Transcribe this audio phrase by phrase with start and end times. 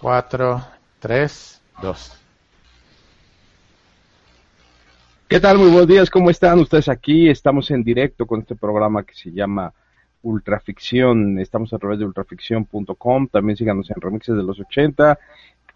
[0.00, 0.62] 4,
[1.00, 2.16] 3, 2.
[5.28, 5.58] ¿Qué tal?
[5.58, 7.28] Muy buenos días, ¿cómo están ustedes aquí?
[7.28, 9.72] Estamos en directo con este programa que se llama
[10.22, 11.38] Ultraficción.
[11.38, 13.28] Estamos a través de ultraficción.com.
[13.28, 15.18] También síganos en Remixes de los 80.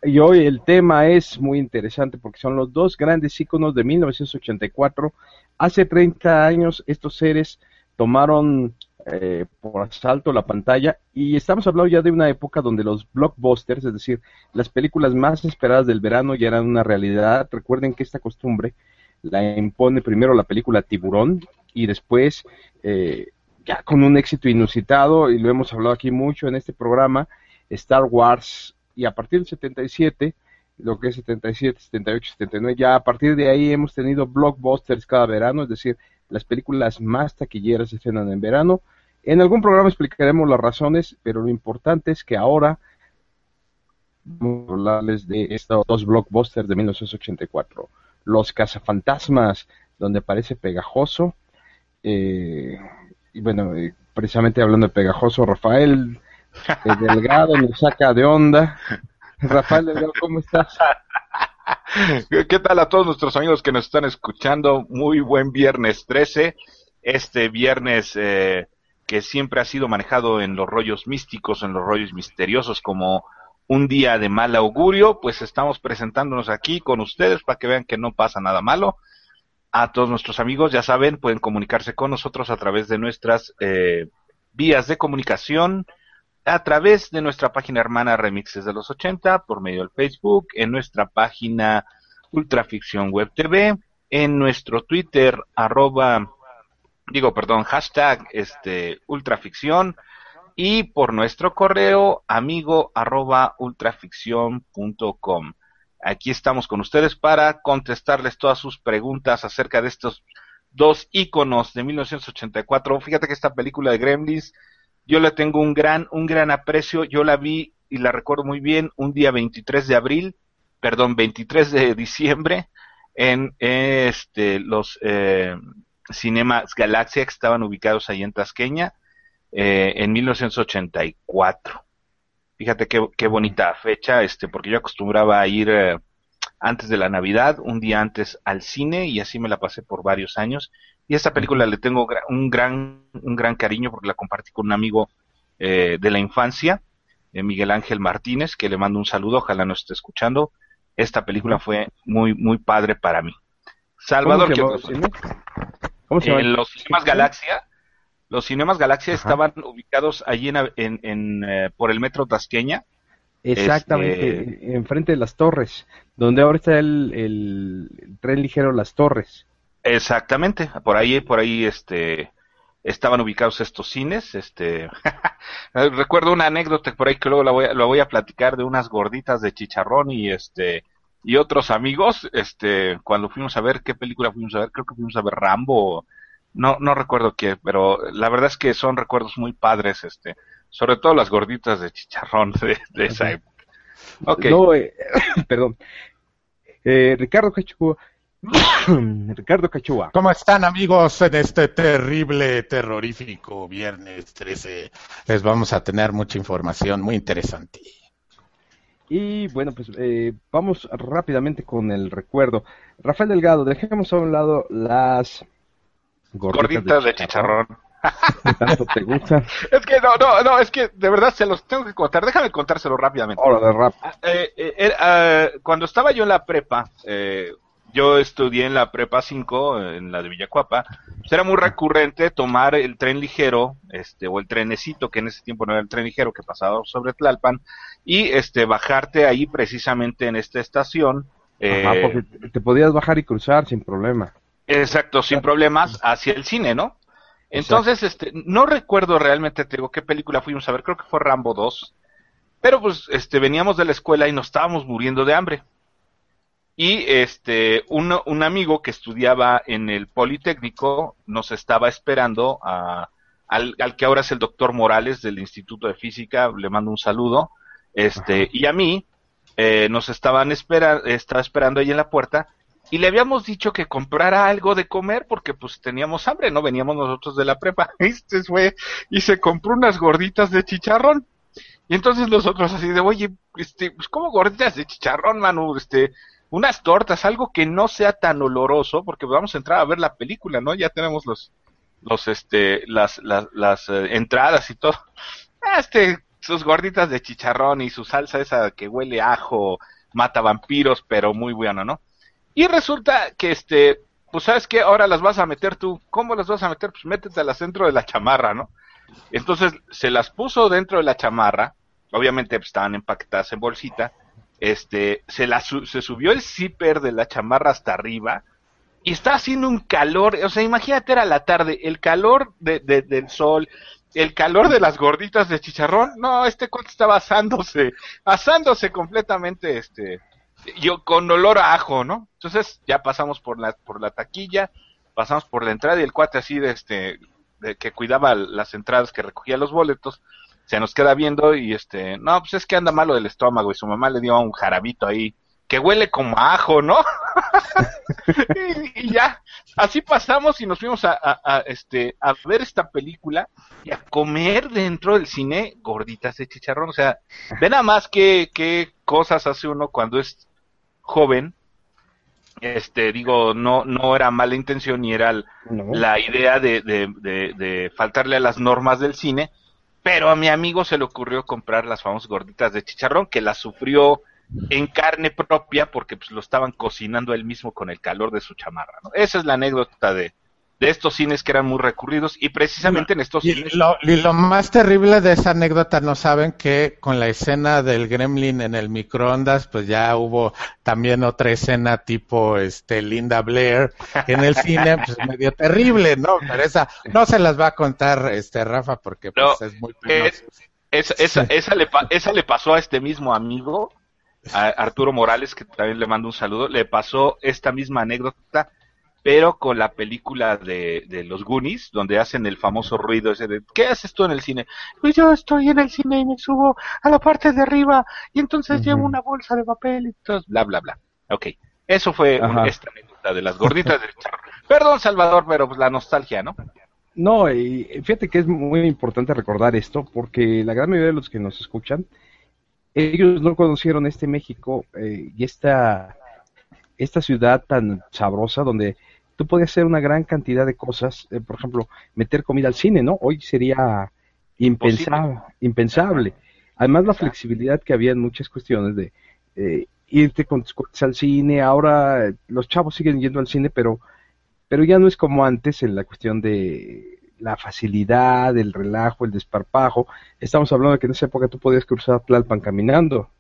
[0.05, 5.13] Y hoy el tema es muy interesante porque son los dos grandes íconos de 1984.
[5.59, 7.61] Hace 30 años estos seres
[7.97, 8.75] tomaron
[9.07, 13.85] eh, por asalto la pantalla y estamos hablando ya de una época donde los blockbusters,
[13.85, 14.21] es decir,
[14.53, 17.49] las películas más esperadas del verano ya eran una realidad.
[17.51, 18.75] Recuerden que esta costumbre
[19.23, 21.41] la impone primero la película Tiburón
[21.75, 22.45] y después
[22.83, 23.29] eh,
[23.67, 27.29] ya con un éxito inusitado y lo hemos hablado aquí mucho en este programa,
[27.69, 30.35] Star Wars y a partir del 77
[30.79, 35.27] lo que es 77, 78, 79, ya a partir de ahí hemos tenido blockbusters cada
[35.27, 35.97] verano, es decir,
[36.29, 38.83] las películas más taquilleras se estrenan en verano
[39.27, 42.79] en algún programa explicaremos las razones, pero lo importante es que ahora
[44.25, 47.89] vamos a hablarles de estos dos blockbusters de 1984.
[48.25, 49.67] Los cazafantasmas,
[49.99, 51.35] donde aparece Pegajoso.
[52.03, 52.79] Eh,
[53.33, 56.21] y bueno, eh, precisamente hablando de Pegajoso, Rafael
[57.01, 58.79] Delgado nos saca de onda.
[59.39, 60.79] Rafael Delgado, ¿cómo estás?
[62.49, 64.87] ¿Qué tal a todos nuestros amigos que nos están escuchando?
[64.89, 66.57] Muy buen viernes 13.
[67.03, 68.69] Este viernes eh,
[69.07, 73.25] que siempre ha sido manejado en los rollos místicos, en los rollos misteriosos como
[73.67, 77.97] un día de mal augurio, pues estamos presentándonos aquí con ustedes para que vean que
[77.97, 78.97] no pasa nada malo.
[79.73, 84.09] A todos nuestros amigos, ya saben, pueden comunicarse con nosotros a través de nuestras eh,
[84.53, 85.87] vías de comunicación,
[86.45, 90.71] a través de nuestra página hermana Remixes de los 80, por medio del Facebook, en
[90.71, 91.87] nuestra página
[92.31, 93.77] Ultraficción Web TV,
[94.11, 96.31] en nuestro Twitter, arroba
[97.11, 99.97] digo, perdón, hashtag este, ultraficción
[100.57, 105.53] y por nuestro correo amigo arroba ultraficción.com.
[106.03, 110.23] Aquí estamos con ustedes para contestarles todas sus preguntas acerca de estos
[110.71, 113.01] dos íconos de 1984.
[113.01, 114.53] Fíjate que esta película de Gremlins,
[115.07, 117.05] yo le tengo un gran, un gran aprecio.
[117.05, 120.37] Yo la vi y la recuerdo muy bien un día 23 de abril,
[120.81, 122.69] perdón, 23 de diciembre
[123.15, 125.57] en este los eh,
[126.11, 128.95] Cinemas Galaxia que estaban ubicados ahí en Tasqueña
[129.53, 131.85] eh, en 1984.
[132.57, 135.99] Fíjate qué, bonita fecha, este, porque yo acostumbraba a ir eh,
[136.61, 140.03] antes de la Navidad, un día antes al cine y así me la pasé por
[140.03, 140.73] varios años.
[141.07, 144.73] Y esta película le tengo un gran, un gran cariño porque la compartí con un
[144.73, 145.09] amigo
[145.59, 146.83] eh, de la infancia,
[147.33, 150.53] Miguel Ángel Martínez, que le mando un saludo, ojalá nos esté escuchando.
[150.97, 153.35] Esta película fue muy, muy padre para mí.
[153.99, 154.61] Salvador, ¿qué
[156.11, 157.65] en los cinemas Galaxia,
[158.29, 162.85] los cinemas Galaxia estaban ubicados allí en, eh, por el metro Tasqueña.
[163.43, 165.87] Exactamente, este, enfrente de las torres,
[166.17, 169.47] donde ahora está el, tren ligero Las Torres.
[169.85, 172.33] Exactamente, por ahí, por ahí, este,
[172.83, 174.89] estaban ubicados estos cines, este,
[175.75, 178.65] recuerdo una anécdota por ahí que luego la voy, a, la voy a platicar de
[178.65, 180.85] unas gorditas de chicharrón y este,
[181.23, 184.71] y otros amigos, este, cuando fuimos a ver, ¿qué película fuimos a ver?
[184.71, 186.07] Creo que fuimos a ver Rambo,
[186.55, 190.37] no, no recuerdo qué, pero la verdad es que son recuerdos muy padres, este,
[190.71, 193.65] sobre todo las gorditas de chicharrón de, esa época.
[194.25, 194.51] Okay.
[194.51, 194.95] No, eh,
[195.47, 195.77] perdón.
[196.85, 197.97] Eh, Ricardo Cachua.
[199.35, 200.11] Ricardo Cachua.
[200.13, 204.91] ¿Cómo están amigos en este terrible, terrorífico viernes 13?
[205.27, 207.81] Les vamos a tener mucha información muy interesante.
[209.09, 212.65] Y bueno, pues eh, vamos rápidamente con el recuerdo.
[212.99, 215.45] Rafael Delgado, dejemos a un lado las
[216.33, 217.69] gorditas, de, chicharrón.
[218.59, 219.39] tanto te gusta?
[219.71, 222.25] es que no, no, no, es que de verdad se los tengo que contar.
[222.25, 223.43] Déjame contárselo rápidamente.
[223.45, 223.95] Ahora, de rap.
[224.23, 226.91] Eh, eh, ah, cuando estaba yo en la prepa,
[227.95, 230.85] yo estudié en la prepa 5, en la de Villacuapa,
[231.21, 235.43] pues era muy recurrente tomar el tren ligero, este, o el trenecito, que en ese
[235.43, 237.61] tiempo no era el tren ligero, que pasaba sobre Tlalpan,
[238.05, 241.27] y este bajarte ahí precisamente en esta estación.
[241.61, 244.35] Eh, te podías bajar y cruzar sin problema.
[244.67, 246.97] Exacto, sin problemas hacia el cine, ¿no?
[247.49, 251.21] Entonces, este, no recuerdo realmente, te digo, qué película fuimos a ver, creo que fue
[251.21, 251.95] Rambo 2.
[252.61, 255.63] Pero pues este veníamos de la escuela y nos estábamos muriendo de hambre.
[256.77, 263.11] Y este un, un amigo que estudiaba en el Politécnico nos estaba esperando a,
[263.47, 266.99] al, al, que ahora es el doctor Morales del Instituto de Física, le mando un
[266.99, 267.51] saludo,
[267.93, 269.07] este, y a mí,
[269.57, 272.49] eh, nos estaban espera, estaba esperando ahí en la puerta,
[272.91, 276.97] y le habíamos dicho que comprara algo de comer porque pues teníamos hambre, no veníamos
[276.97, 277.91] nosotros de la prepa.
[277.99, 278.75] Este fue
[279.11, 281.27] y se compró unas gorditas de chicharrón.
[281.89, 286.13] Y entonces nosotros así de, oye, este, pues como gorditas de chicharrón, mano, este,
[286.55, 290.15] unas tortas, algo que no sea tan oloroso, porque vamos a entrar a ver la
[290.15, 290.73] película, ¿no?
[290.75, 291.51] Ya tenemos los,
[292.01, 294.95] los, este, las, las, eh, entradas y todo.
[295.61, 299.81] Ah, este, sus gorditas de chicharrón y su salsa esa que huele ajo,
[300.13, 302.01] mata vampiros, pero muy bueno, ¿no?
[302.55, 306.01] Y resulta que este, pues sabes qué, ahora las vas a meter tú.
[306.09, 306.93] ¿Cómo las vas a meter?
[306.93, 308.71] Pues métetelas dentro de la chamarra, ¿no?
[309.33, 311.75] Entonces se las puso dentro de la chamarra,
[312.13, 314.13] obviamente pues, estaban empaquetadas en bolsita,
[314.61, 318.45] este, se, la se subió el zipper de la chamarra hasta arriba
[319.03, 323.03] y está haciendo un calor, o sea, imagínate era la tarde, el calor de, de,
[323.03, 323.69] del sol,
[324.15, 327.93] el calor de las gorditas de chicharrón, no, este cuento estaba asándose,
[328.25, 330.21] asándose completamente, este,
[330.81, 332.29] yo con olor a ajo, ¿no?
[332.35, 334.71] Entonces ya pasamos por la, por la taquilla,
[335.15, 337.19] pasamos por la entrada y el cuate así de este,
[337.79, 340.23] que cuidaba las entradas, que recogía los boletos,
[340.67, 343.75] se nos queda viendo y este, no, pues es que anda malo del estómago y
[343.75, 345.35] su mamá le dio un jarabito ahí
[345.67, 346.99] que huele como a ajo, ¿no?
[348.95, 349.43] y, ya,
[349.77, 353.49] así pasamos y nos fuimos a, a, este, a ver esta película
[353.83, 356.91] y a comer dentro del cine gorditas de chicharrón.
[356.91, 357.19] O sea,
[357.61, 360.47] ve nada más qué, qué cosas hace uno cuando es
[361.01, 361.55] joven.
[362.61, 365.93] Este, digo, no, no era mala intención ni era no.
[365.93, 369.51] la idea de, de, de, de faltarle a las normas del cine,
[370.05, 373.57] pero a mi amigo se le ocurrió comprar las famosas gorditas de chicharrón, que las
[373.57, 374.21] sufrió
[374.69, 378.53] en carne propia porque pues lo estaban cocinando él mismo con el calor de su
[378.53, 378.99] chamarra.
[379.03, 379.11] ¿no?
[379.15, 380.35] Esa es la anécdota de,
[380.81, 383.75] de estos cines que eran muy recurridos y precisamente en estos y cines...
[383.75, 388.09] Lo, y lo más terrible de esa anécdota, no saben que con la escena del
[388.09, 393.93] gremlin en el microondas, pues ya hubo también otra escena tipo este Linda Blair
[394.27, 396.39] en el cine, pues medio terrible, ¿no?
[396.41, 399.95] Pero esa no se las va a contar este Rafa porque pues, no, es muy
[400.09, 400.45] es,
[400.91, 403.93] esa, esa, esa, le, esa le pasó a este mismo amigo
[404.53, 408.71] a Arturo Morales, que también le mando un saludo, le pasó esta misma anécdota,
[409.25, 413.63] pero con la película de, de los Goonies, donde hacen el famoso ruido ese de
[413.75, 414.67] ¿qué haces tú en el cine?
[415.01, 418.05] Pues yo estoy en el cine y me subo a la parte de arriba
[418.35, 418.85] y entonces uh -huh.
[418.85, 420.99] llevo una bolsa de papel y entonces bla bla bla.
[421.31, 421.47] Ok,
[421.87, 422.35] eso fue
[422.67, 424.37] esta anécdota de las gorditas del charro.
[424.69, 426.55] Perdón, Salvador, pero pues la nostalgia, ¿no?
[427.15, 431.31] No, y fíjate que es muy importante recordar esto, porque la gran mayoría de los
[431.31, 432.05] que nos escuchan,
[432.93, 436.15] ellos no conocieron este México eh, y esta,
[436.99, 438.97] esta ciudad tan sabrosa donde
[439.37, 443.03] tú podías hacer una gran cantidad de cosas, eh, por ejemplo, meter comida al cine,
[443.03, 443.19] ¿no?
[443.21, 444.13] Hoy sería
[444.59, 445.41] impensable.
[445.61, 446.35] impensable.
[446.77, 449.13] Además, la flexibilidad que había en muchas cuestiones de
[449.57, 454.01] eh, irte con tus coches al cine, ahora los chavos siguen yendo al cine, pero,
[454.69, 459.31] pero ya no es como antes en la cuestión de la facilidad, el relajo, el
[459.31, 460.07] desparpajo.
[460.41, 463.31] Estamos hablando de que en esa época tú podías cruzar Tlalpan caminando.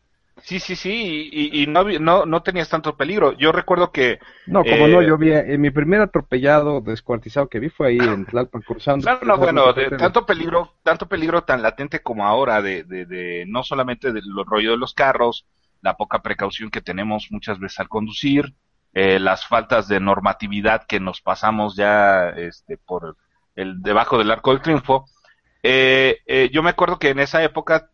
[0.42, 3.32] Sí, sí, sí, y, y no, no, no tenías tanto peligro.
[3.32, 4.18] Yo recuerdo que...
[4.46, 7.98] No, como eh, no, yo vi, en mi primer atropellado, descuartizado que vi fue ahí
[7.98, 9.10] en Tlalpan cruzando.
[9.10, 13.44] No, no, bueno, de, tanto peligro, tanto peligro tan latente como ahora, de, de, de
[13.46, 15.46] no solamente del rollo de los carros,
[15.80, 18.54] la poca precaución que tenemos muchas veces al conducir,
[18.92, 23.16] eh, las faltas de normatividad que nos pasamos ya este, por
[23.54, 25.06] el debajo del arco del triunfo.
[25.62, 27.90] Eh, eh, yo me acuerdo que en esa época,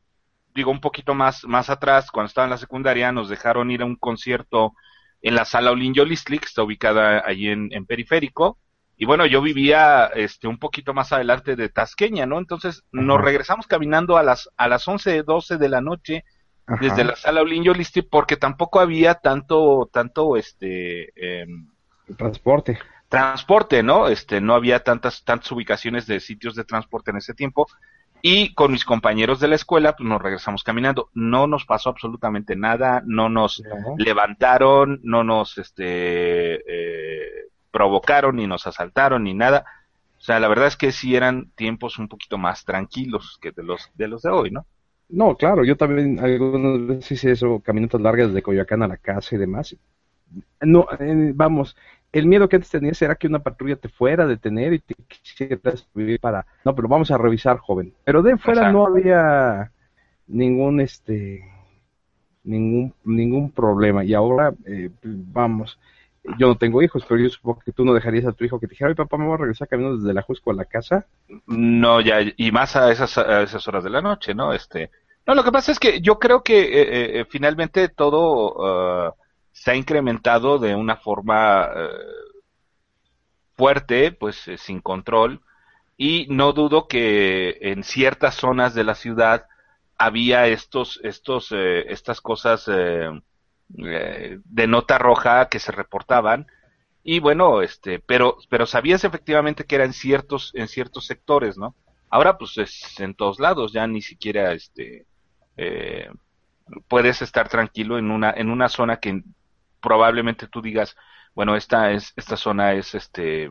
[0.55, 3.87] digo un poquito más, más atrás, cuando estaba en la secundaria, nos dejaron ir a
[3.87, 4.75] un concierto
[5.23, 8.59] en la sala Olin Yolistli, que está ubicada allí en, en, Periférico.
[8.97, 12.39] Y bueno, yo vivía este un poquito más adelante de Tasqueña, ¿no?
[12.39, 13.05] Entonces Ajá.
[13.05, 16.25] nos regresamos caminando a las, a las 11, 12 de la noche
[16.67, 16.79] Ajá.
[16.81, 21.13] desde la sala Olin Yolistli porque tampoco había tanto, tanto, este...
[21.17, 21.47] Eh,
[22.17, 22.79] transporte
[23.11, 24.07] transporte, ¿no?
[24.07, 27.67] Este, no había tantas, tantas ubicaciones de sitios de transporte en ese tiempo.
[28.23, 31.11] Y con mis compañeros de la escuela, pues nos regresamos caminando.
[31.15, 33.95] No nos pasó absolutamente nada, no nos no.
[33.97, 39.65] levantaron, no nos este, eh, provocaron, ni nos asaltaron, ni nada.
[40.19, 43.63] O sea, la verdad es que sí eran tiempos un poquito más tranquilos que de
[43.63, 44.67] los de, los de hoy, ¿no?
[45.09, 49.35] No, claro, yo también algunas veces hice eso, caminatas largas de Coyoacán a la casa
[49.35, 49.75] y demás.
[50.61, 51.77] No, eh, vamos,
[52.13, 54.95] el miedo que antes tenías era que una patrulla te fuera a detener y te
[55.07, 56.45] quisieras vivir para...
[56.65, 57.95] No, pero vamos a revisar, joven.
[58.05, 58.79] Pero de fuera Exacto.
[58.79, 59.71] no había
[60.27, 61.45] ningún este
[62.45, 65.79] ningún ningún problema y ahora eh, vamos
[66.39, 68.67] yo no tengo hijos pero yo supongo que tú no dejarías a tu hijo que
[68.67, 71.07] te dijera ay papá me voy a regresar caminando desde la Jusco a la casa
[71.47, 74.91] no ya y más a esas a esas horas de la noche no este
[75.27, 79.13] no lo que pasa es que yo creo que eh, eh, finalmente todo uh,
[79.61, 81.69] se ha incrementado de una forma
[83.57, 85.43] fuerte pues sin control
[86.03, 89.45] y no dudo que en ciertas zonas de la ciudad
[89.99, 93.11] había estos, estos, eh, estas cosas eh,
[93.77, 96.47] eh, de nota roja que se reportaban
[97.03, 101.75] y bueno, este, pero, pero sabías efectivamente que era en ciertos, en ciertos sectores, ¿no?
[102.09, 105.05] Ahora pues es en todos lados, ya ni siquiera, este,
[106.89, 109.23] puedes estar tranquilo en una, en una zona que
[109.81, 110.97] probablemente tú digas,
[111.35, 113.49] bueno, esta es, esta zona es, este,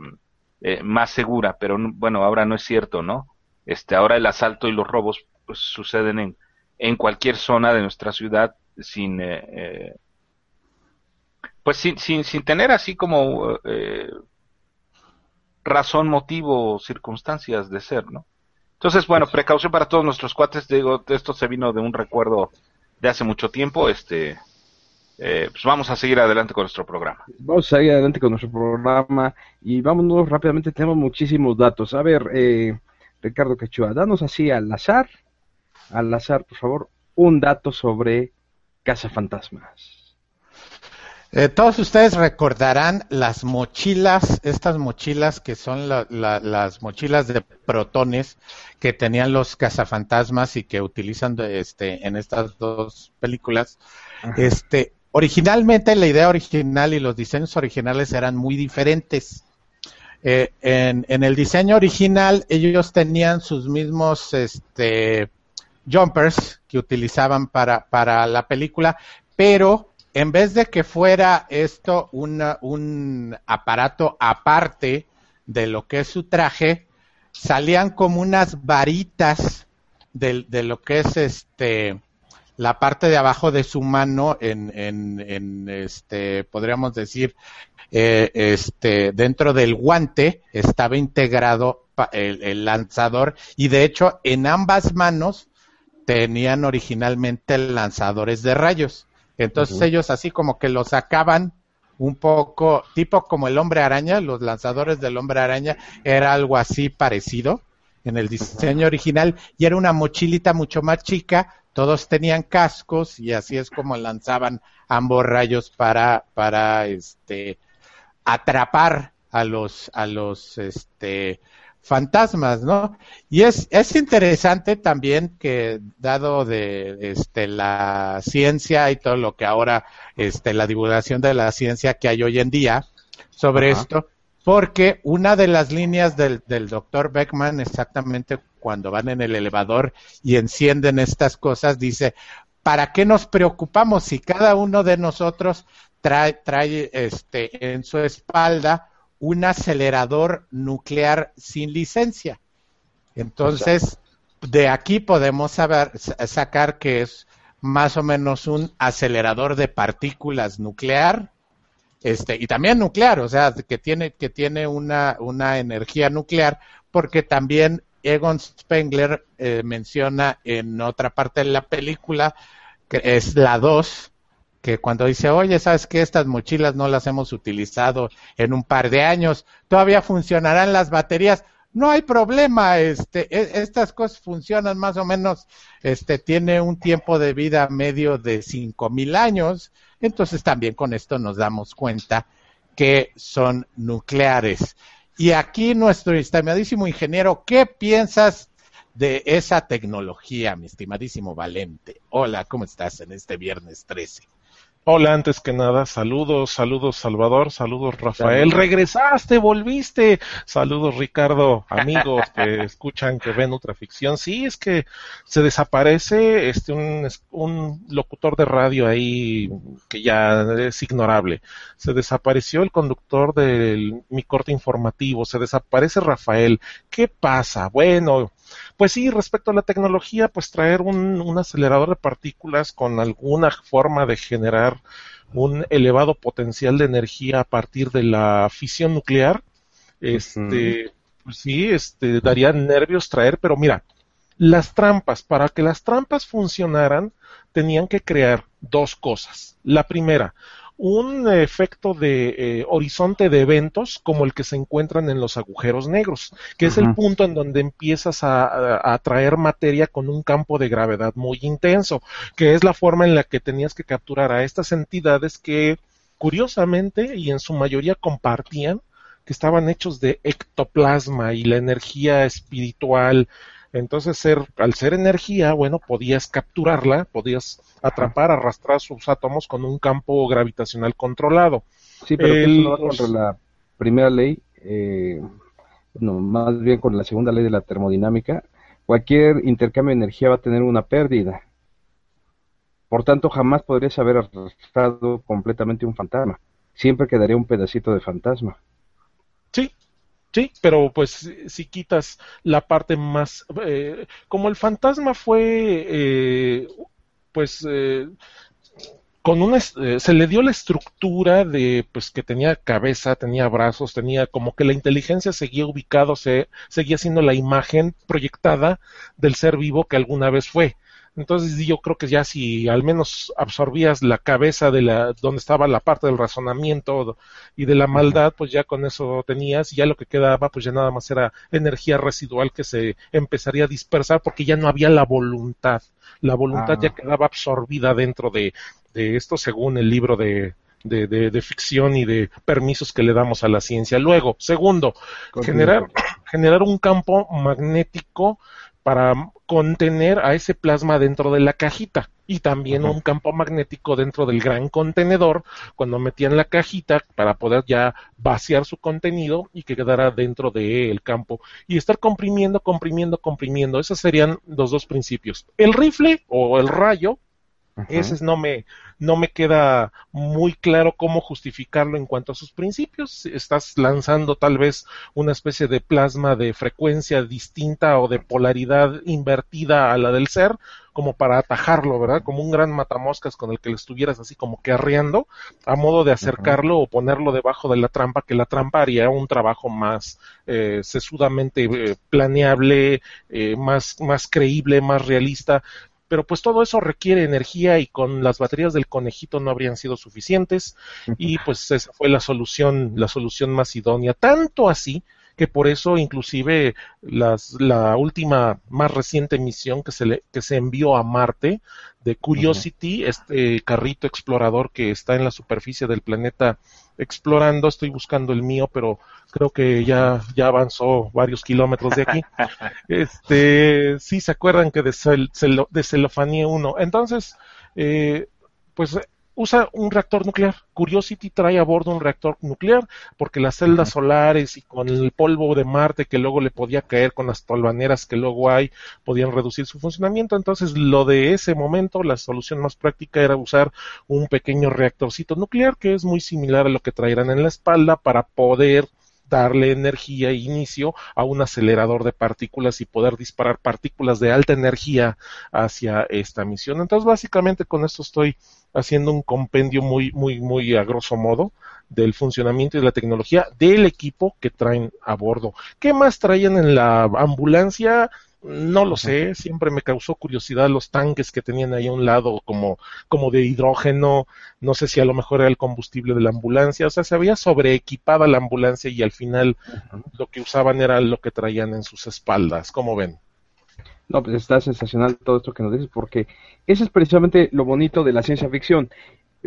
[0.83, 3.27] más segura, pero bueno, ahora no es cierto, ¿no?
[3.65, 6.38] Este, ahora el asalto y los robos pues, suceden en,
[6.79, 9.95] en cualquier zona de nuestra ciudad sin eh, eh,
[11.63, 14.09] pues sin, sin, sin, tener así como eh,
[15.63, 18.25] razón, motivo, circunstancias de ser, ¿no?
[18.74, 22.50] Entonces, bueno, precaución para todos nuestros cuates, digo, esto se vino de un recuerdo
[23.01, 24.39] de hace mucho tiempo, este,
[25.19, 27.25] pues vamos a seguir adelante con nuestro programa.
[27.39, 31.93] Vamos a seguir adelante con nuestro programa y vámonos rápidamente, tenemos muchísimos datos.
[31.93, 32.79] A ver, eh,
[33.21, 35.09] Ricardo Quechua, danos así al azar,
[35.91, 38.31] al azar, por favor, un dato sobre
[38.83, 39.99] cazafantasmas.
[41.31, 48.39] Eh, todos ustedes recordarán las mochilas, estas mochilas que son las mochilas de protones
[48.79, 53.77] que tenían los cazafantasmas y que utilizan este, en estas dos películas.
[54.38, 59.44] Este, originalmente la idea original y los diseños originales eran muy diferentes.
[60.22, 65.30] Eh, en, el diseño original ellos tenían sus mismos este,
[65.89, 68.98] jumpers que utilizaban para, para la película,
[69.36, 75.08] pero en vez de que fuera esto un aparato aparte
[75.46, 76.88] de lo que es su traje,
[77.32, 79.68] salían como unas varitas
[80.12, 82.01] de, de lo que es este
[82.60, 87.34] la parte de abajo de su mano en, en, en este, podríamos decir,
[87.89, 94.94] eh, este, dentro del guante estaba integrado el, el, lanzador y de hecho en ambas
[94.94, 95.48] manos
[96.06, 99.08] tenían originalmente lanzadores de rayos.
[99.38, 101.54] Entonces ellos así como que lo sacaban
[101.98, 106.89] un poco, tipo como el hombre araña, los lanzadores del hombre araña, era algo así
[106.89, 107.62] parecido
[108.04, 113.31] en el diseño original y era una mochilita mucho más chica todos tenían cascos y
[113.31, 114.59] así es como lanzaban
[114.89, 117.57] ambos rayos para, para este,
[118.25, 121.39] atrapar a los, a los este,
[121.81, 122.98] fantasmas, ¿no?
[123.29, 129.45] Y es, es interesante también que dado de este, la ciencia y todo lo que
[129.45, 129.86] ahora,
[130.17, 132.88] este, la divulgación de la ciencia que hay hoy en día
[133.29, 134.09] sobre esto,
[134.43, 139.94] porque una de las líneas del, del doctor Beckman exactamente cuando van en el elevador
[140.24, 142.13] y encienden estas cosas, dice,
[142.63, 145.66] ¿para qué nos preocupamos si cada uno de nosotros
[146.01, 148.89] trae, trae este, en su espalda
[149.20, 152.39] un acelerador nuclear sin licencia?
[153.16, 153.98] Entonces,
[154.42, 157.28] de aquí podemos saber, sacar que es
[157.62, 161.32] más o menos un acelerador de partículas nuclear,
[162.01, 166.60] este, y también nuclear, o sea, que tiene, que tiene una, una energía nuclear,
[166.92, 172.36] porque también Egon Spengler eh, menciona en otra parte de la película,
[172.88, 174.12] que es la 2,
[174.62, 176.01] que cuando dice, oye, ¿sabes qué?
[176.01, 181.44] Estas mochilas no las hemos utilizado en un par de años, todavía funcionarán las baterías.
[181.72, 185.48] No hay problema, este, e, estas cosas funcionan más o menos,
[185.82, 191.20] este, tiene un tiempo de vida medio de cinco mil años, entonces también con esto
[191.20, 192.25] nos damos cuenta
[192.75, 194.75] que son nucleares.
[195.19, 198.49] Y aquí nuestro estimadísimo ingeniero, ¿qué piensas
[198.93, 201.99] de esa tecnología, mi estimadísimo Valente?
[202.09, 204.23] Hola, ¿cómo estás en este viernes 13?
[204.86, 212.63] Hola, antes que nada, saludos, saludos Salvador, saludos Rafael, regresaste, volviste, saludos Ricardo, amigos que
[212.63, 214.86] escuchan, que ven Ultraficción, sí, es que
[215.25, 219.50] se desaparece este un, un locutor de radio ahí
[219.89, 221.41] que ya es ignorable,
[221.75, 226.59] se desapareció el conductor de mi corte informativo, se desaparece Rafael,
[226.89, 227.67] ¿qué pasa?
[227.67, 228.31] Bueno,
[228.77, 234.06] pues sí, respecto a la tecnología, pues traer un, acelerador de partículas con alguna forma
[234.06, 234.82] de generar
[235.34, 239.44] un elevado potencial de energía a partir de la fisión nuclear,
[240.01, 240.91] este,
[241.24, 243.84] pues sí, este, daría nervios traer, pero mira,
[244.38, 247.12] Las trampas, para que las trampas funcionaran,
[247.51, 249.58] tenían que crear dos cosas.
[249.63, 250.34] La primera,
[250.81, 255.89] un efecto de eh, horizonte de eventos como el que se encuentran en los agujeros
[255.89, 260.69] negros, que es el punto en donde empiezas a, atraer materia con un campo de
[260.69, 262.01] gravedad muy intenso,
[262.38, 265.77] que es la forma en la que tenías que capturar a estas entidades que
[266.17, 268.79] curiosamente y en su mayoría compartían
[269.25, 273.27] que estaban hechos de ectoplasma y la energía espiritual
[273.71, 279.77] entonces, ser, al ser energía, bueno, podías capturarla, podías atrapar, arrastrar sus átomos con un
[279.77, 281.63] campo gravitacional controlado.
[282.05, 283.38] Sí, pero eso no va contra la
[283.77, 285.21] primera ley, eh,
[285.93, 288.43] no, más bien con la segunda ley de la termodinámica.
[288.85, 291.43] Cualquier intercambio de energía va a tener una pérdida.
[292.88, 296.39] Por tanto, jamás podrías haber arrastrado completamente un fantasma.
[296.73, 298.57] Siempre quedaría un pedacito de fantasma.
[299.51, 299.71] Sí,
[300.31, 306.67] Sí, pero pues si quitas la parte más, eh, como el fantasma fue, eh,
[307.31, 308.07] pues, eh,
[309.21, 314.27] con una, se le dio la estructura de, pues, que tenía cabeza, tenía brazos, tenía
[314.27, 318.79] como que la inteligencia seguía ubicado, se, seguía siendo la imagen proyectada
[319.17, 320.77] del ser vivo que alguna vez fue.
[321.19, 325.67] Entonces yo creo que ya si al menos absorbías la cabeza de la donde estaba
[325.67, 327.17] la parte del razonamiento
[327.57, 330.63] y de la maldad, pues ya con eso tenías y ya lo que quedaba pues
[330.63, 334.89] ya nada más era energía residual que se empezaría a dispersar porque ya no había
[334.89, 335.81] la voluntad.
[336.21, 336.95] La voluntad ya ah.
[336.95, 338.53] quedaba absorbida dentro de,
[338.93, 343.43] de esto según el libro de, de, de, ficción y de permisos que le damos
[343.43, 343.99] a la ciencia.
[343.99, 344.93] Luego, segundo,
[345.43, 345.88] generar,
[346.31, 348.39] generar un campo magnético
[348.83, 354.27] para contener a ese plasma dentro de la cajita y también un campo magnético dentro
[354.27, 355.43] del gran contenedor
[355.75, 361.01] cuando metían la cajita para poder ya vaciar su contenido y que quedara dentro del
[361.01, 363.79] campo y estar comprimiendo, comprimiendo, comprimiendo.
[363.79, 365.48] Esos serían los dos principios.
[365.57, 367.17] El rifle o el rayo,
[367.88, 368.65] ese no me,
[369.00, 373.25] no me queda muy claro cómo justificarlo en cuanto a sus principios.
[373.25, 379.93] Estás lanzando tal vez una especie de plasma de frecuencia distinta o de polaridad invertida
[379.93, 380.58] a la del ser,
[380.99, 382.23] como para atajarlo, ¿verdad?
[382.23, 385.27] Como un gran matamoscas con el que le estuvieras así como que arreando,
[385.65, 389.25] a modo de acercarlo o ponerlo debajo de la trampa, que la trampa haría un
[389.25, 395.63] trabajo más eh, sesudamente eh, planeable, eh, más, más creíble, más realista
[396.10, 399.95] pero pues todo eso requiere energía y con las baterías del conejito no habrían sido
[399.95, 400.76] suficientes.
[401.17, 405.04] Y pues esa fue la solución, la solución más idónea, tanto así
[405.38, 410.58] que por eso inclusive las, la última más reciente misión que se, le, que se
[410.58, 411.62] envió a Marte
[412.04, 416.60] de Curiosity, este carrito explorador que está en la superficie del planeta
[416.99, 418.99] explorando, estoy buscando el mío, pero
[419.31, 422.21] creo que ya, ya avanzó varios kilómetros de aquí.
[422.88, 425.29] Este, sí se acuerdan que de, cel,
[425.69, 426.75] de celofanía 1.
[426.79, 427.35] Entonces,
[427.75, 428.27] eh,
[428.73, 428.99] pues
[429.39, 430.54] usa un reactor nuclear.
[430.73, 435.56] Curiosity trae a bordo un reactor nuclear porque las celdas solares y con el polvo
[435.56, 438.69] de Marte que luego le podía caer con las tolvaneras que luego hay
[439.06, 440.36] podían reducir su funcionamiento.
[440.36, 443.71] Entonces, lo de ese momento, la solución más práctica era usar
[444.08, 447.95] un pequeño reactorcito nuclear que es muy similar a lo que traerán en la espalda
[447.95, 448.89] para poder
[449.30, 454.54] darle energía e inicio a un acelerador de partículas y poder disparar partículas de alta
[454.54, 455.18] energía
[455.52, 456.82] hacia esta misión.
[456.82, 458.36] Entonces, básicamente con esto estoy
[458.74, 461.52] haciendo un compendio muy, muy, muy a grosso modo
[461.89, 465.54] del funcionamiento y de la tecnología del equipo que traen a bordo.
[465.80, 468.12] ¿Qué más traían en la ambulancia?
[468.41, 472.41] No lo sé, siempre me causó curiosidad los tanques que tenían ahí a un lado
[472.45, 472.78] como,
[473.10, 474.28] como de hidrógeno,
[474.62, 477.15] no sé si a lo mejor era el combustible de la ambulancia, o sea, se
[477.15, 479.58] había sobreequipada la ambulancia y al final
[480.17, 483.19] lo que usaban era lo que traían en sus espaldas, ¿cómo ven?
[484.08, 486.25] No, pues está sensacional todo esto que nos dices porque
[486.65, 488.89] eso es precisamente lo bonito de la ciencia ficción.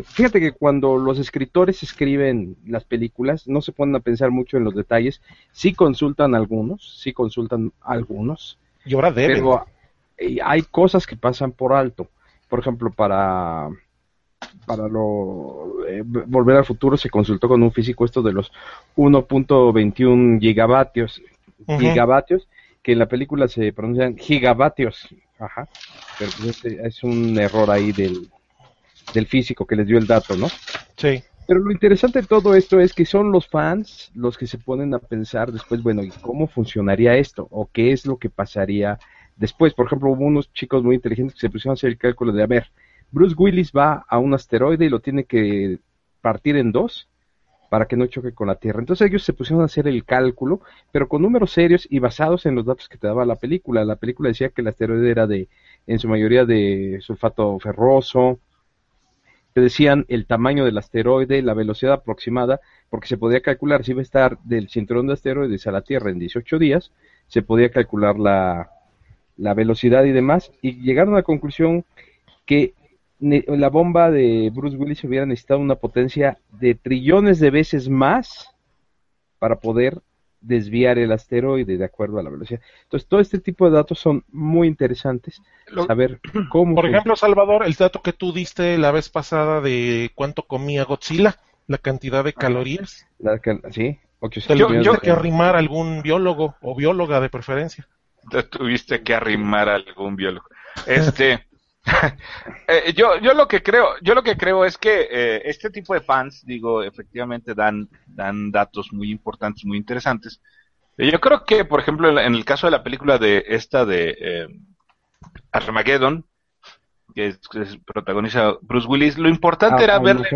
[0.02, 4.64] Fíjate que cuando los escritores escriben las películas no se ponen a pensar mucho en
[4.64, 9.38] los detalles, sí consultan algunos, sí consultan algunos, y ahora deben.
[9.38, 9.66] Pero
[10.16, 12.09] eh, hay cosas que pasan por alto.
[12.49, 13.68] Por ejemplo, para
[14.66, 18.51] para lo eh, volver al futuro se consultó con un físico esto de los
[18.97, 21.23] 1.21 gigavatios
[21.79, 22.49] gigavatios
[22.83, 25.09] que en la película se pronuncian gigavatios.
[25.38, 25.68] Ajá.
[26.18, 28.29] Pero pues es un error ahí del
[29.14, 30.49] del físico que les dio el dato no
[30.97, 34.59] sí pero lo interesante de todo esto es que son los fans los que se
[34.59, 37.48] ponen a pensar después, bueno, ¿y cómo funcionaría esto?
[37.50, 38.98] ¿O qué es lo que pasaría
[39.37, 39.74] después?
[39.74, 42.42] Por ejemplo, hubo unos chicos muy inteligentes que se pusieron a hacer el cálculo de,
[42.42, 42.70] a ver,
[43.11, 45.78] Bruce Willis va a un asteroide y lo tiene que
[46.20, 47.09] partir en dos
[47.68, 48.81] para que no choque con la Tierra.
[48.81, 52.55] Entonces ellos se pusieron a hacer el cálculo, pero con números serios y basados en
[52.55, 53.85] los datos que te daba la película.
[53.85, 55.48] La película decía que el asteroide era de,
[55.87, 58.38] en su mayoría, de sulfato ferroso.
[59.54, 64.02] Decían el tamaño del asteroide, la velocidad aproximada, porque se podía calcular si iba a
[64.02, 66.90] estar del cinturón de asteroides a la Tierra en 18 días,
[67.26, 68.70] se podía calcular la,
[69.36, 71.84] la velocidad y demás, y llegaron a la conclusión
[72.46, 72.74] que
[73.20, 78.48] la bomba de Bruce Willis hubiera necesitado una potencia de trillones de veces más
[79.38, 80.00] para poder
[80.42, 82.61] desviar el asteroide de acuerdo a la velocidad.
[82.83, 85.40] Entonces, todo este tipo de datos son muy interesantes.
[85.87, 86.74] saber cómo.
[86.74, 91.37] Por ejemplo, Salvador, el dato que tú diste la vez pasada de cuánto comía Godzilla,
[91.66, 93.07] la cantidad de calorías.
[93.70, 93.98] sí,
[94.57, 97.88] yo, que arrimar algún biólogo o bióloga de preferencia.
[98.50, 100.46] Tuviste que arrimar algún biólogo.
[100.87, 101.46] Este.
[102.68, 105.95] Eh, yo, yo lo que creo, yo lo que creo es que eh, este tipo
[105.95, 110.40] de fans, digo, efectivamente dan, dan datos muy importantes, muy interesantes.
[110.97, 114.49] Eh, yo creo que, por ejemplo, en el caso de la película de esta de
[115.51, 116.25] Armageddon,
[117.14, 117.35] que,
[117.85, 120.29] protagoniza Bruce Willis, lo importante era verle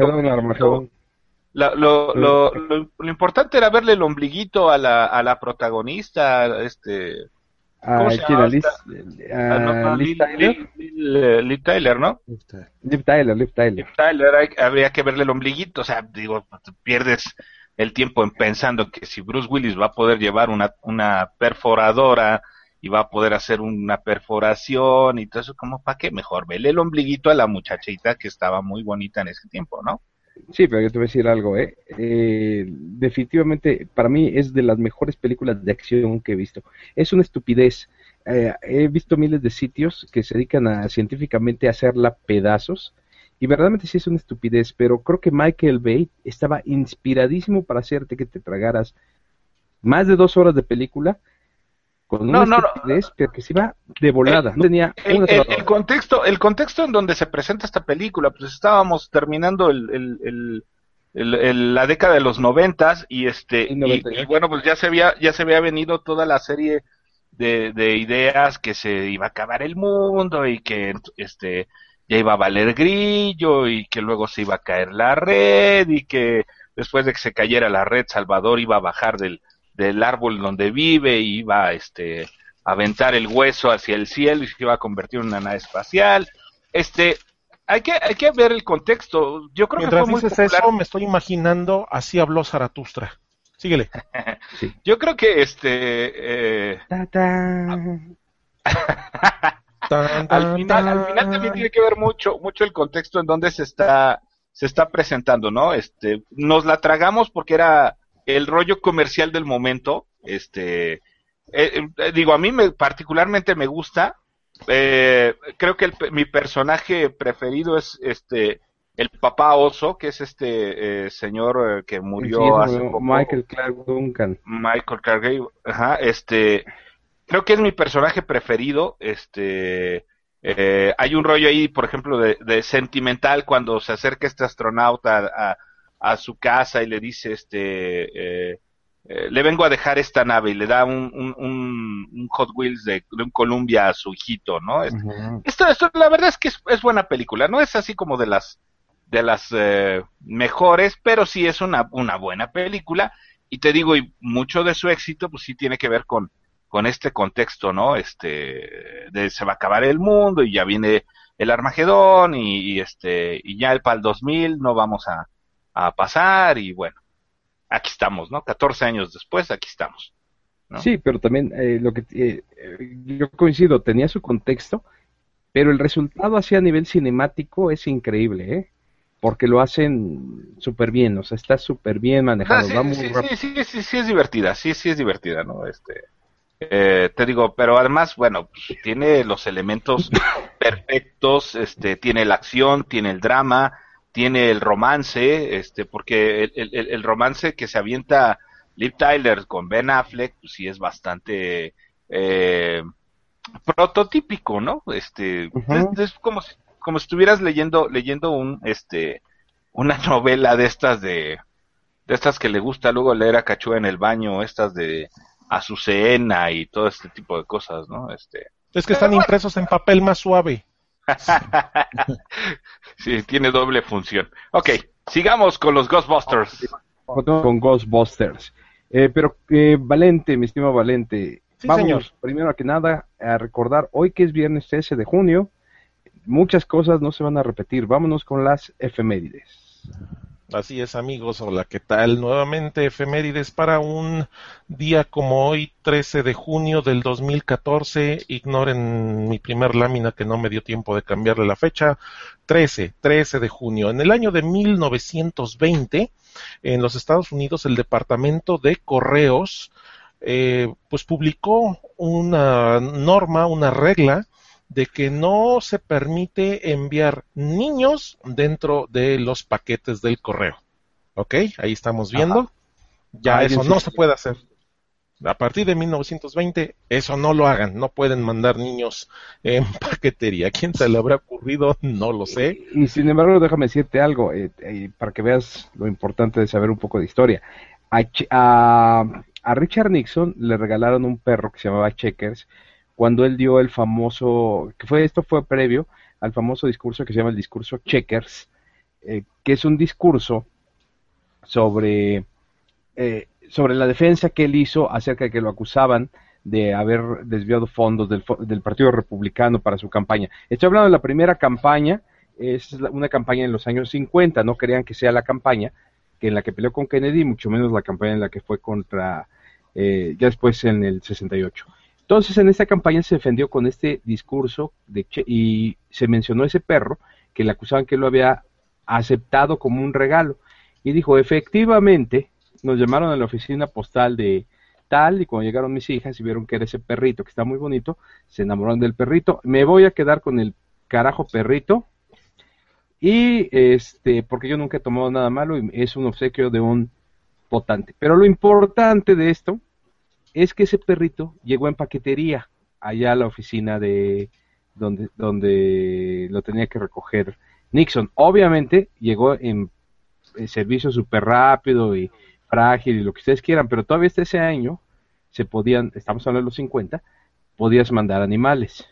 [1.56, 2.52] lo, lo, lo,
[2.98, 7.30] lo, importante era verle el ombliguito a la, a la protagonista, este
[7.80, 8.48] ¿Cómo se llama?
[8.48, 8.64] Liz,
[10.78, 12.20] Liv Tyler, ¿no?
[12.82, 13.74] Liv Tyler, Liv Tyler.
[13.74, 16.46] Liv Tyler, habría que verle el ombliguito, o sea, digo,
[16.82, 17.34] pierdes
[17.76, 22.42] el tiempo en pensando que si Bruce Willis va a poder llevar una, una perforadora
[22.80, 26.70] y va a poder hacer una perforación y todo eso, como para qué mejor vele
[26.70, 30.00] el ombliguito a la muchachita que estaba muy bonita en ese tiempo, ¿no?
[30.52, 31.76] Sí, pero yo te voy a decir algo, ¿eh?
[31.98, 32.66] ¿eh?
[32.68, 36.62] Definitivamente, para mí es de las mejores películas de acción que he visto.
[36.94, 37.88] Es una estupidez.
[38.26, 42.94] Eh, he visto miles de sitios que se dedican a científicamente a hacerla pedazos
[43.38, 48.16] y verdaderamente sí es una estupidez, pero creo que Michael Bay estaba inspiradísimo para hacerte
[48.16, 48.94] que te tragaras
[49.82, 51.18] más de dos horas de película
[52.06, 52.68] con no, no, no.
[53.32, 54.52] que se iba de volada.
[54.54, 59.70] no tenía el, contexto, el contexto en donde se presenta esta película, pues estábamos terminando
[59.70, 60.64] el,
[61.12, 65.42] la década de los noventas y este y, bueno pues ya se había ya se
[65.42, 66.84] había venido toda la serie
[67.30, 71.68] de, de ideas que se iba a acabar el mundo y que este
[72.06, 76.04] ya iba a valer grillo y que luego se iba a caer la red y
[76.04, 76.44] que
[76.76, 79.40] después de que se cayera la red Salvador iba a bajar del
[79.76, 82.22] del árbol donde vive y iba este,
[82.64, 85.58] a aventar el hueso hacia el cielo y se iba a convertir en una nave
[85.58, 86.28] espacial.
[86.72, 87.18] Este,
[87.66, 89.50] hay que, hay que ver el contexto.
[89.52, 93.20] Yo creo que fue muy dices eso, me estoy imaginando, así habló Zaratustra.
[93.56, 93.90] Síguele.
[94.84, 96.72] Yo creo que este...
[96.72, 96.80] Eh...
[99.90, 103.62] al, final, al final también tiene que ver mucho, mucho el contexto en donde se
[103.62, 104.20] está,
[104.52, 105.72] se está presentando, ¿no?
[105.72, 110.94] Este, nos la tragamos porque era el rollo comercial del momento, este,
[111.52, 114.16] eh, eh, digo, a mí me, particularmente me gusta,
[114.66, 118.60] eh, creo que mi personaje preferido es este,
[118.96, 123.00] el papá oso, que es este señor que murió hace poco.
[123.00, 124.38] Michael Clark Duncan.
[124.44, 126.64] Michael Clark, ajá, este,
[127.26, 130.04] creo que es mi personaje preferido, este,
[130.42, 135.50] hay un rollo ahí, por ejemplo, de, de, sentimental cuando se acerca este astronauta a,
[135.52, 135.58] a
[136.16, 138.60] su casa y le dice, este, eh,
[139.08, 143.04] eh, le vengo a dejar esta nave y le da un, un, Hot Wheels de,
[143.12, 144.82] un Columbia a su hijito, ¿no?
[145.44, 148.58] esto, esto, la verdad es que es, buena película, no es así como de las
[149.06, 153.12] de las eh, mejores, pero sí es una, una buena película
[153.48, 156.32] y te digo, y mucho de su éxito pues sí tiene que ver con,
[156.66, 157.94] con este contexto, ¿no?
[157.94, 161.04] Este, de se va a acabar el mundo y ya viene
[161.38, 165.28] el Armagedón y, y este, y ya para el 2000 no vamos a,
[165.76, 166.96] a pasar y bueno,
[167.68, 168.42] aquí estamos, ¿no?
[168.42, 170.14] 14 años después, aquí estamos.
[170.78, 172.42] Sí, pero también eh, lo que eh,
[173.04, 174.82] yo coincido, tenía su contexto,
[175.52, 178.70] pero el resultado así a nivel cinemático es increíble, ¿eh?
[179.20, 182.68] Porque lo hacen súper bien, o sea, está súper bien manejado.
[182.68, 185.66] Ah, sí, sí, sí, sí, sí, es divertida, sí, sí es divertida, ¿no?
[185.66, 186.04] Este,
[186.58, 190.10] eh, te digo, pero además, bueno, pues, tiene los elementos
[190.58, 193.78] perfectos, este, tiene la acción, tiene el drama,
[194.16, 198.38] tiene el romance, este, porque el, el, romance que se avienta
[198.74, 201.74] Liv Tyler con Ben Affleck, pues sí es bastante
[202.08, 202.82] eh,
[203.66, 204.82] prototípico, ¿no?
[204.86, 205.50] Este,
[205.98, 209.20] es, como si, como si estuvieras leyendo, leyendo un, este,
[209.72, 211.38] una novela de estas de,
[212.06, 215.10] de estas que le gusta luego leer a Cachúa en el baño, estas de
[215.50, 218.10] Azucena y todo este tipo de cosas, ¿no?
[218.10, 218.46] Este.
[218.72, 220.64] Es que están impresos en papel más suave.
[222.98, 224.28] sí, tiene doble función.
[224.52, 224.70] Ok,
[225.06, 226.68] sigamos con los Ghostbusters.
[227.04, 228.52] con Ghostbusters.
[228.90, 234.22] Eh, pero eh, Valente, mi estimado Valente, vamos primero que nada a recordar hoy que
[234.22, 235.50] es viernes 13 de junio,
[236.24, 237.86] muchas cosas no se van a repetir.
[237.86, 239.82] Vámonos con las efemérides.
[240.52, 241.40] Así es, amigos.
[241.40, 242.20] Hola, ¿qué tal?
[242.20, 244.28] Nuevamente efemérides para un
[244.68, 248.24] día como hoy, 13 de junio del 2014.
[248.28, 251.98] Ignoren mi primer lámina que no me dio tiempo de cambiarle la fecha.
[252.46, 253.90] 13, 13 de junio.
[253.90, 256.12] En el año de 1920,
[256.62, 259.72] en los Estados Unidos, el Departamento de Correos,
[260.20, 264.28] eh, pues publicó una norma, una regla
[264.68, 270.56] de que no se permite enviar niños dentro de los paquetes del correo.
[271.14, 271.34] ¿Ok?
[271.58, 272.50] Ahí estamos viendo.
[273.12, 274.36] Ya eso no se puede hacer.
[275.24, 277.78] A partir de 1920, eso no lo hagan.
[277.78, 279.08] No pueden mandar niños
[279.42, 280.50] en paquetería.
[280.50, 281.76] ¿Quién se le habrá ocurrido?
[281.80, 282.66] No lo sé.
[282.74, 286.70] Y, sin embargo, déjame decirte algo, eh, eh, para que veas lo importante de saber
[286.70, 287.40] un poco de historia.
[287.90, 289.04] A,
[289.42, 292.46] a Richard Nixon le regalaron un perro que se llamaba Checkers,
[292.96, 295.86] cuando él dio el famoso, que fue esto fue previo
[296.20, 298.48] al famoso discurso que se llama el discurso Checkers,
[299.02, 300.46] eh, que es un discurso
[301.44, 302.24] sobre,
[302.96, 306.10] eh, sobre la defensa que él hizo acerca de que lo acusaban
[306.42, 310.30] de haber desviado fondos del, del, Partido Republicano para su campaña.
[310.48, 312.02] Estoy hablando de la primera campaña,
[312.38, 315.72] es una campaña en los años 50, no crean que sea la campaña
[316.18, 318.58] que en la que peleó con Kennedy, mucho menos la campaña en la que fue
[318.58, 319.28] contra,
[319.74, 321.66] eh, ya después en el 68.
[322.06, 327.00] Entonces, en esta campaña se defendió con este discurso de y se mencionó ese perro
[327.34, 328.44] que le acusaban que lo había
[328.86, 330.38] aceptado como un regalo.
[330.84, 332.30] Y dijo, efectivamente,
[332.62, 334.46] nos llamaron a la oficina postal de
[334.86, 337.58] tal y cuando llegaron mis hijas y vieron que era ese perrito que está muy
[337.58, 339.40] bonito, se enamoraron del perrito.
[339.42, 340.54] Me voy a quedar con el
[340.86, 341.86] carajo perrito
[343.00, 346.88] y este porque yo nunca he tomado nada malo y es un obsequio de un
[347.48, 347.96] potante.
[347.98, 349.60] Pero lo importante de esto
[350.36, 354.28] es que ese perrito llegó en paquetería allá a la oficina de
[354.74, 357.38] donde, donde lo tenía que recoger
[357.72, 358.10] Nixon.
[358.14, 359.70] Obviamente llegó en,
[360.46, 362.10] servicio súper rápido y
[362.48, 364.78] frágil y lo que ustedes quieran, pero todavía hasta ese año
[365.30, 367.02] se podían, estamos hablando de los 50,
[367.56, 368.86] podías mandar animales.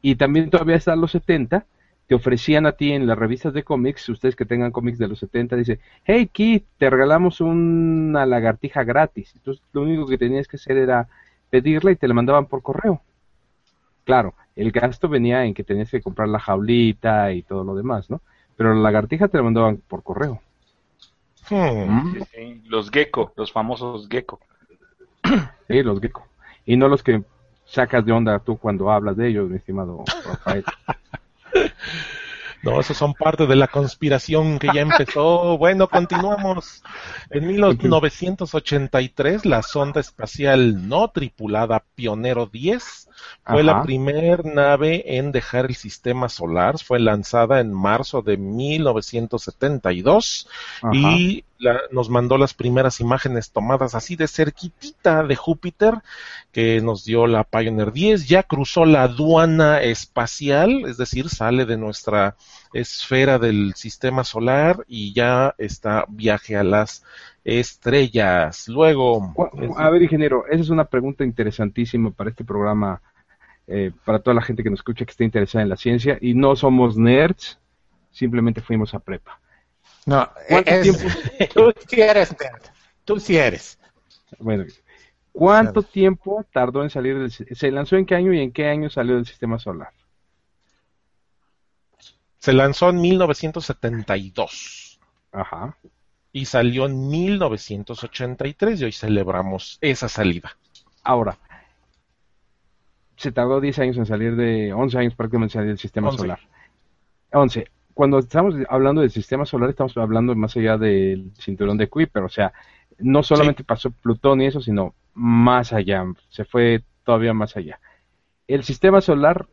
[0.00, 1.66] Y también todavía hasta los 70
[2.06, 5.18] te ofrecían a ti en las revistas de cómics, ustedes que tengan cómics de los
[5.18, 9.32] 70, dice, hey Kit, te regalamos una lagartija gratis.
[9.34, 11.08] Entonces lo único que tenías que hacer era
[11.50, 13.02] pedirla y te la mandaban por correo.
[14.04, 18.08] Claro, el gasto venía en que tenías que comprar la jaulita y todo lo demás,
[18.08, 18.20] ¿no?
[18.56, 20.40] Pero la lagartija te la mandaban por correo.
[21.48, 22.16] Hmm.
[22.66, 24.40] los gecko, los famosos gecko.
[25.68, 26.24] Sí, los gecko.
[26.64, 27.24] Y no los que
[27.64, 30.64] sacas de onda tú cuando hablas de ellos, mi estimado Rafael.
[32.62, 35.56] No, esos son parte de la conspiración que ya empezó.
[35.58, 36.82] Bueno, continuamos.
[37.30, 43.05] En 1983, la sonda espacial no tripulada Pionero 10
[43.44, 46.78] fue la primer nave en dejar el sistema solar.
[46.78, 50.48] Fue lanzada en marzo de 1972
[50.92, 51.44] y
[51.90, 55.94] nos mandó las primeras imágenes tomadas así de cerquitita de Júpiter
[56.52, 58.28] que nos dio la Pioneer 10.
[58.28, 62.36] Ya cruzó la aduana espacial, es decir, sale de nuestra
[62.72, 67.04] esfera del sistema solar y ya está viaje a las
[67.44, 68.68] estrellas.
[68.68, 69.34] Luego.
[69.76, 73.00] A ver, ingeniero, esa es una pregunta interesantísima para este programa,
[73.66, 76.34] eh, para toda la gente que nos escucha que esté interesada en la ciencia y
[76.34, 77.58] no somos nerds,
[78.10, 79.40] simplemente fuimos a prepa.
[80.06, 80.28] No,
[81.54, 82.62] tú sí eres nerd,
[83.04, 83.78] tú sí eres.
[84.38, 84.64] Bueno,
[85.32, 88.90] ¿cuánto tiempo tardó en salir del se lanzó en qué año y en qué año
[88.90, 89.90] salió del sistema solar?
[92.38, 95.00] Se lanzó en 1972.
[95.32, 95.76] Ajá.
[96.32, 100.56] Y salió en 1983 y hoy celebramos esa salida.
[101.02, 101.38] Ahora,
[103.16, 106.40] se tardó 10 años en salir de, 11 años prácticamente en salir del sistema solar.
[107.32, 107.66] 11.
[107.94, 112.28] Cuando estamos hablando del sistema solar, estamos hablando más allá del cinturón de Kuiper, o
[112.28, 112.52] sea,
[112.98, 117.80] no solamente pasó Plutón y eso, sino más allá, se fue todavía más allá.
[118.46, 119.46] El sistema solar,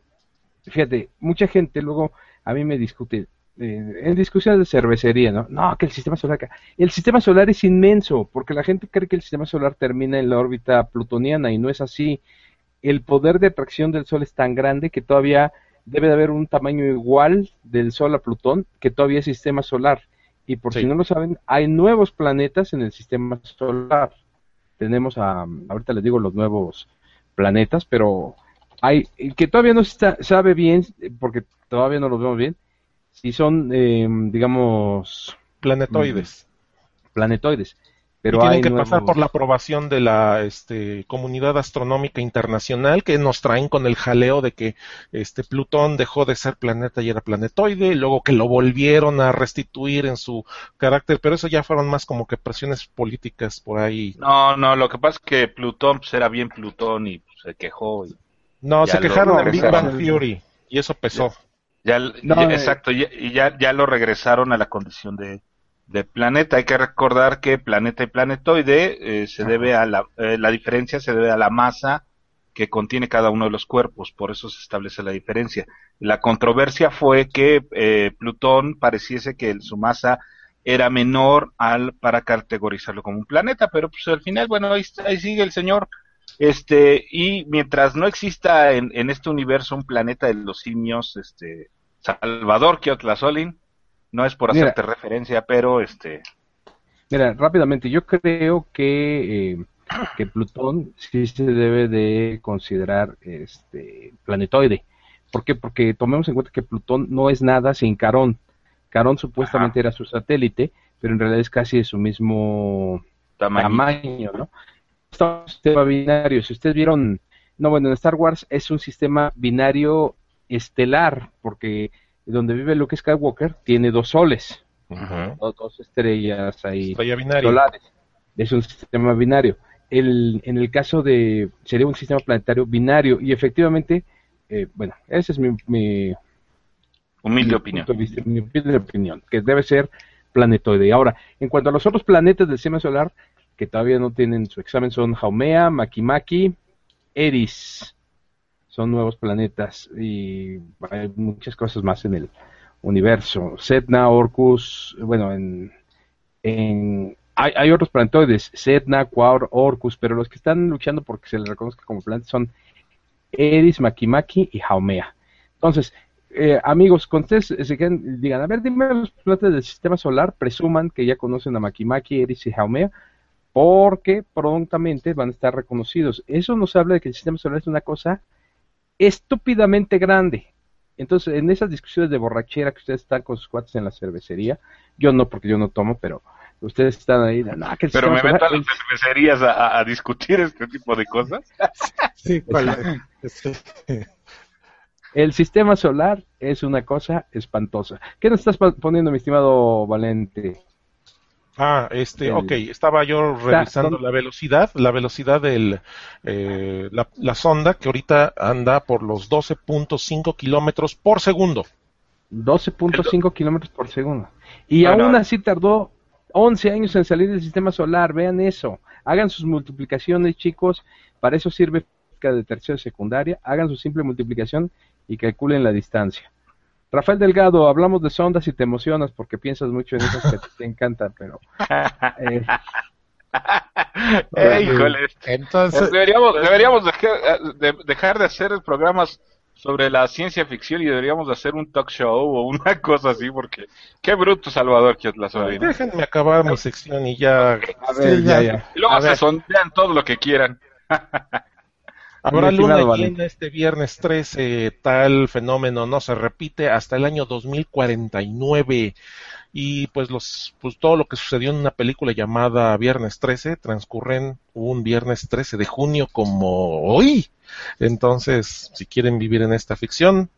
[0.64, 2.12] fíjate, mucha gente luego
[2.44, 3.26] a mí me discute
[3.56, 5.46] eh, en discusiones de cervecería, ¿no?
[5.48, 6.50] No, que el sistema solar...
[6.76, 10.28] El sistema solar es inmenso, porque la gente cree que el sistema solar termina en
[10.28, 12.20] la órbita plutoniana y no es así.
[12.82, 15.52] El poder de atracción del Sol es tan grande que todavía
[15.84, 20.02] debe de haber un tamaño igual del Sol a Plutón que todavía es sistema solar.
[20.46, 24.12] Y por si no lo saben, hay nuevos planetas en el sistema solar.
[24.76, 26.88] Tenemos a, ahorita les digo los nuevos
[27.34, 28.34] planetas, pero
[28.80, 29.04] hay
[29.36, 30.84] que todavía no se sabe bien,
[31.18, 32.56] porque todavía no los vemos bien,
[33.12, 35.36] si son, eh, digamos...
[35.60, 36.46] Planetoides.
[37.12, 37.76] planetoides.
[38.24, 43.18] Pero y tienen que pasar por la aprobación de la este, comunidad astronómica internacional que
[43.18, 44.76] nos traen con el jaleo de que
[45.12, 49.30] este Plutón dejó de ser planeta y era planetoide, y luego que lo volvieron a
[49.30, 50.46] restituir en su
[50.78, 54.16] carácter, pero eso ya fueron más como que presiones políticas por ahí.
[54.18, 57.54] No, no, lo que pasa es que Plutón pues, era bien Plutón y pues, se
[57.54, 58.06] quejó.
[58.06, 58.16] Y
[58.64, 61.32] no, se quejaron en Big Bang Theory y eso pesó.
[61.84, 62.12] Ya, eh,
[62.50, 65.42] exacto, y ya, ya lo regresaron a la condición de
[65.86, 66.56] de planeta.
[66.56, 71.00] Hay que recordar que planeta y planetoide eh, se debe a la, eh, la diferencia
[71.00, 72.06] se debe a la masa
[72.54, 75.66] que contiene cada uno de los cuerpos, por eso se establece la diferencia.
[75.98, 80.20] La controversia fue que eh, Plutón pareciese que su masa
[80.62, 85.18] era menor al para categorizarlo como un planeta, pero pues al final, bueno, ahí, ahí
[85.18, 85.88] sigue el señor.
[86.38, 91.70] Este, y mientras no exista en, en, este universo un planeta de los simios, este,
[92.00, 93.58] Salvador Kiotlazolin,
[94.12, 96.22] no es por hacerte referencia, pero este.
[97.10, 99.64] Mira, rápidamente, yo creo que, eh,
[100.16, 104.84] que Plutón sí se debe de considerar este planetoide.
[105.32, 105.54] ¿Por qué?
[105.54, 108.38] Porque tomemos en cuenta que Plutón no es nada sin Carón.
[108.88, 113.04] Carón supuestamente era su satélite, pero en realidad es casi de su mismo
[113.36, 114.48] tamaño, ¿no?
[115.20, 116.42] Un sistema binario.
[116.42, 117.20] Si ustedes vieron,
[117.58, 120.16] no, bueno, en Star Wars es un sistema binario
[120.48, 121.90] estelar, porque
[122.26, 127.82] donde vive Luke Skywalker tiene dos soles, dos, estrellas ahí solares.
[128.36, 129.56] Es un sistema binario.
[129.90, 134.04] El, en el caso de sería un sistema planetario binario y efectivamente,
[134.48, 136.14] eh, bueno, esa es mi, mi
[137.22, 137.86] humilde opinión.
[138.24, 139.90] mi humilde opinión, que debe ser
[140.32, 140.92] planetoide.
[140.92, 143.12] Ahora, en cuanto a los otros planetas del sistema solar
[143.56, 146.54] que todavía no tienen su examen son Haumea, Makimaki,
[147.14, 147.94] Eris
[148.68, 150.58] son nuevos planetas y
[150.90, 152.30] hay muchas cosas más en el
[152.82, 153.54] universo.
[153.56, 155.72] Setna, Orcus, bueno, en,
[157.36, 161.48] hay, hay, otros planetoides, Setna, Quaur, Orcus, pero los que están luchando porque se les
[161.48, 162.50] reconozca como planetas son
[163.30, 165.14] Eris, Makimaki y Haumea.
[165.54, 165.94] Entonces,
[166.30, 170.90] eh, amigos, con ustedes quedan, digan, a ver, dime los planetas del sistema solar, presuman
[170.90, 172.90] que ya conocen a Makimaki, Eris y Haumea,
[173.54, 176.24] porque prontamente van a estar reconocidos.
[176.26, 178.20] Eso nos habla de que el sistema solar es una cosa
[178.98, 180.52] estúpidamente grande.
[180.96, 184.58] Entonces, en esas discusiones de borrachera que ustedes están con sus cuates en la cervecería,
[184.98, 186.20] yo no, porque yo no tomo, pero
[186.58, 187.44] ustedes están ahí.
[187.92, 191.40] pero me meto a las cervecerías a, discutir este tipo de cosas.
[192.16, 192.42] sí,
[195.14, 198.00] El sistema solar es una cosa espantosa.
[198.18, 200.60] ¿Qué nos estás poniendo, mi estimado Valente?
[201.56, 205.80] Ah, este, ok, estaba yo revisando la velocidad, la velocidad de
[206.24, 211.64] eh, la, sonda que ahorita anda por los 12.5 kilómetros por segundo.
[212.32, 214.28] 12.5 kilómetros por segundo.
[214.66, 215.92] Y aún así tardó
[216.32, 218.80] 11 años en salir del sistema solar, vean eso.
[219.04, 220.82] Hagan sus multiplicaciones, chicos,
[221.20, 221.84] para eso sirve
[222.32, 224.70] de tercera secundaria, hagan su simple multiplicación
[225.06, 226.32] y calculen la distancia.
[226.94, 230.64] Rafael Delgado, hablamos de sondas y te emocionas porque piensas mucho en esas que te
[230.64, 231.40] encantan, pero...
[232.18, 232.46] Eh,
[234.36, 234.98] eh, híjole.
[235.26, 235.90] Entonces...
[235.90, 236.84] Deberíamos, deberíamos
[237.86, 239.20] dejar, de, hacer programas
[239.54, 243.66] sobre la ciencia ficción y deberíamos hacer un talk show o una cosa así porque
[244.00, 245.28] qué bruto Salvador que es la.
[245.58, 247.54] Déjenme acabar mi sección y ya.
[247.54, 248.70] A ver, ya, ya.
[248.74, 250.60] Y luego se sondean todo lo que quieran.
[252.34, 258.94] Habrá luna llena este viernes 13, tal fenómeno no se repite hasta el año 2049
[259.52, 264.38] y pues los pues todo lo que sucedió en una película llamada Viernes 13 transcurren
[264.52, 267.28] un viernes 13 de junio como hoy.
[267.78, 270.28] Entonces, si quieren vivir en esta ficción,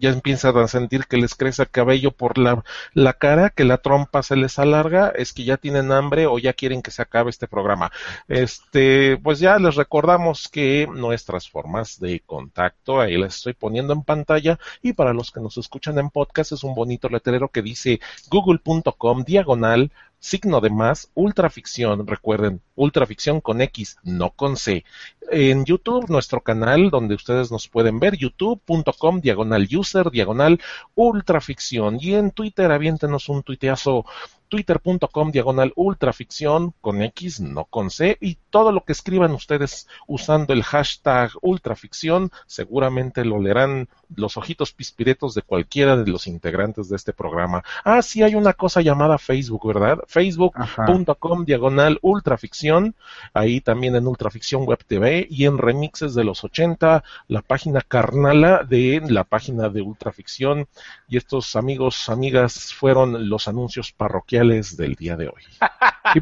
[0.00, 3.78] ya empiezan a sentir que les crece el cabello por la, la cara, que la
[3.78, 7.30] trompa se les alarga, es que ya tienen hambre o ya quieren que se acabe
[7.30, 7.92] este programa.
[8.28, 14.02] Este, pues ya les recordamos que nuestras formas de contacto, ahí les estoy poniendo en
[14.02, 18.00] pantalla, y para los que nos escuchan en podcast es un bonito letrero que dice
[18.30, 24.84] google.com diagonal signo de más, ultraficción, recuerden, ultraficción con X, no con C.
[25.32, 30.60] En YouTube, nuestro canal donde ustedes nos pueden ver, youtube.com, diagonal user, diagonal
[30.94, 31.98] ultraficción.
[32.00, 34.04] Y en Twitter, aviéntenos un tuiteazo
[34.50, 40.52] twitter.com diagonal ultraficción con X, no con C, y todo lo que escriban ustedes usando
[40.52, 46.96] el hashtag ultraficción, seguramente lo leerán los ojitos pispiretos de cualquiera de los integrantes de
[46.96, 47.62] este programa.
[47.84, 50.00] Ah, sí, hay una cosa llamada Facebook, ¿verdad?
[50.08, 52.96] Facebook.com diagonal ultraficción,
[53.32, 58.64] ahí también en Ultraficción Web TV y en remixes de los 80, la página carnala
[58.64, 60.66] de la página de Ultraficción,
[61.08, 65.42] y estos amigos, amigas, fueron los anuncios parroquiales del día de hoy.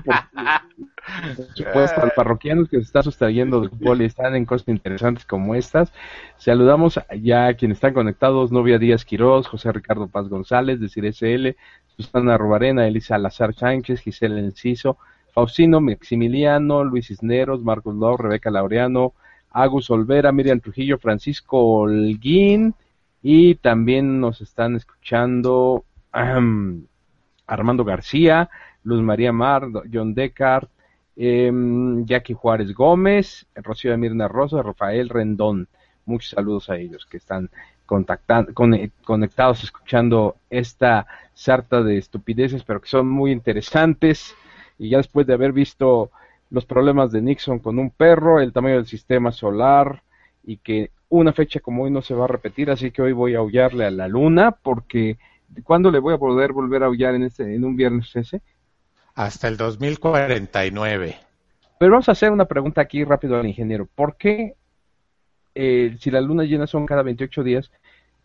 [0.04, 0.14] Por,
[1.54, 5.54] supuesto, al parroquianos que se está sustrayendo del fútbol y están en cosas interesantes como
[5.54, 5.92] estas.
[6.36, 11.56] Saludamos ya a quienes están conectados, Novia Díaz Quiroz, José Ricardo Paz González, de SL,
[11.96, 14.98] Susana Rubarena, Elisa Lazar Sánchez, Gisela Enciso,
[15.32, 19.14] Faustino Maximiliano, Luis Cisneros, Marcos Lau, Rebeca Laureano,
[19.50, 22.74] Agus Olvera, Miriam Trujillo, Francisco Holguín,
[23.22, 25.84] y también nos están escuchando
[27.48, 28.48] Armando García,
[28.84, 30.68] Luz María Mar, John Deckard,
[31.16, 35.66] em, Jackie Juárez Gómez, Rocío de Mirna Rosa, Rafael Rendón.
[36.06, 37.50] Muchos saludos a ellos que están
[37.84, 38.52] contactando,
[39.04, 44.34] conectados escuchando esta sarta de estupideces, pero que son muy interesantes.
[44.78, 46.10] Y ya después de haber visto
[46.50, 50.02] los problemas de Nixon con un perro, el tamaño del sistema solar
[50.44, 53.34] y que una fecha como hoy no se va a repetir, así que hoy voy
[53.34, 55.18] a aullarle a la luna porque
[55.64, 58.40] ¿cuándo le voy a poder volver a aullar en este en un viernes ese?
[59.14, 61.16] Hasta el 2049.
[61.78, 63.88] Pero vamos a hacer una pregunta aquí rápido al ingeniero.
[63.94, 64.54] ¿Por qué
[65.54, 67.70] eh, si la luna llena son cada 28 días,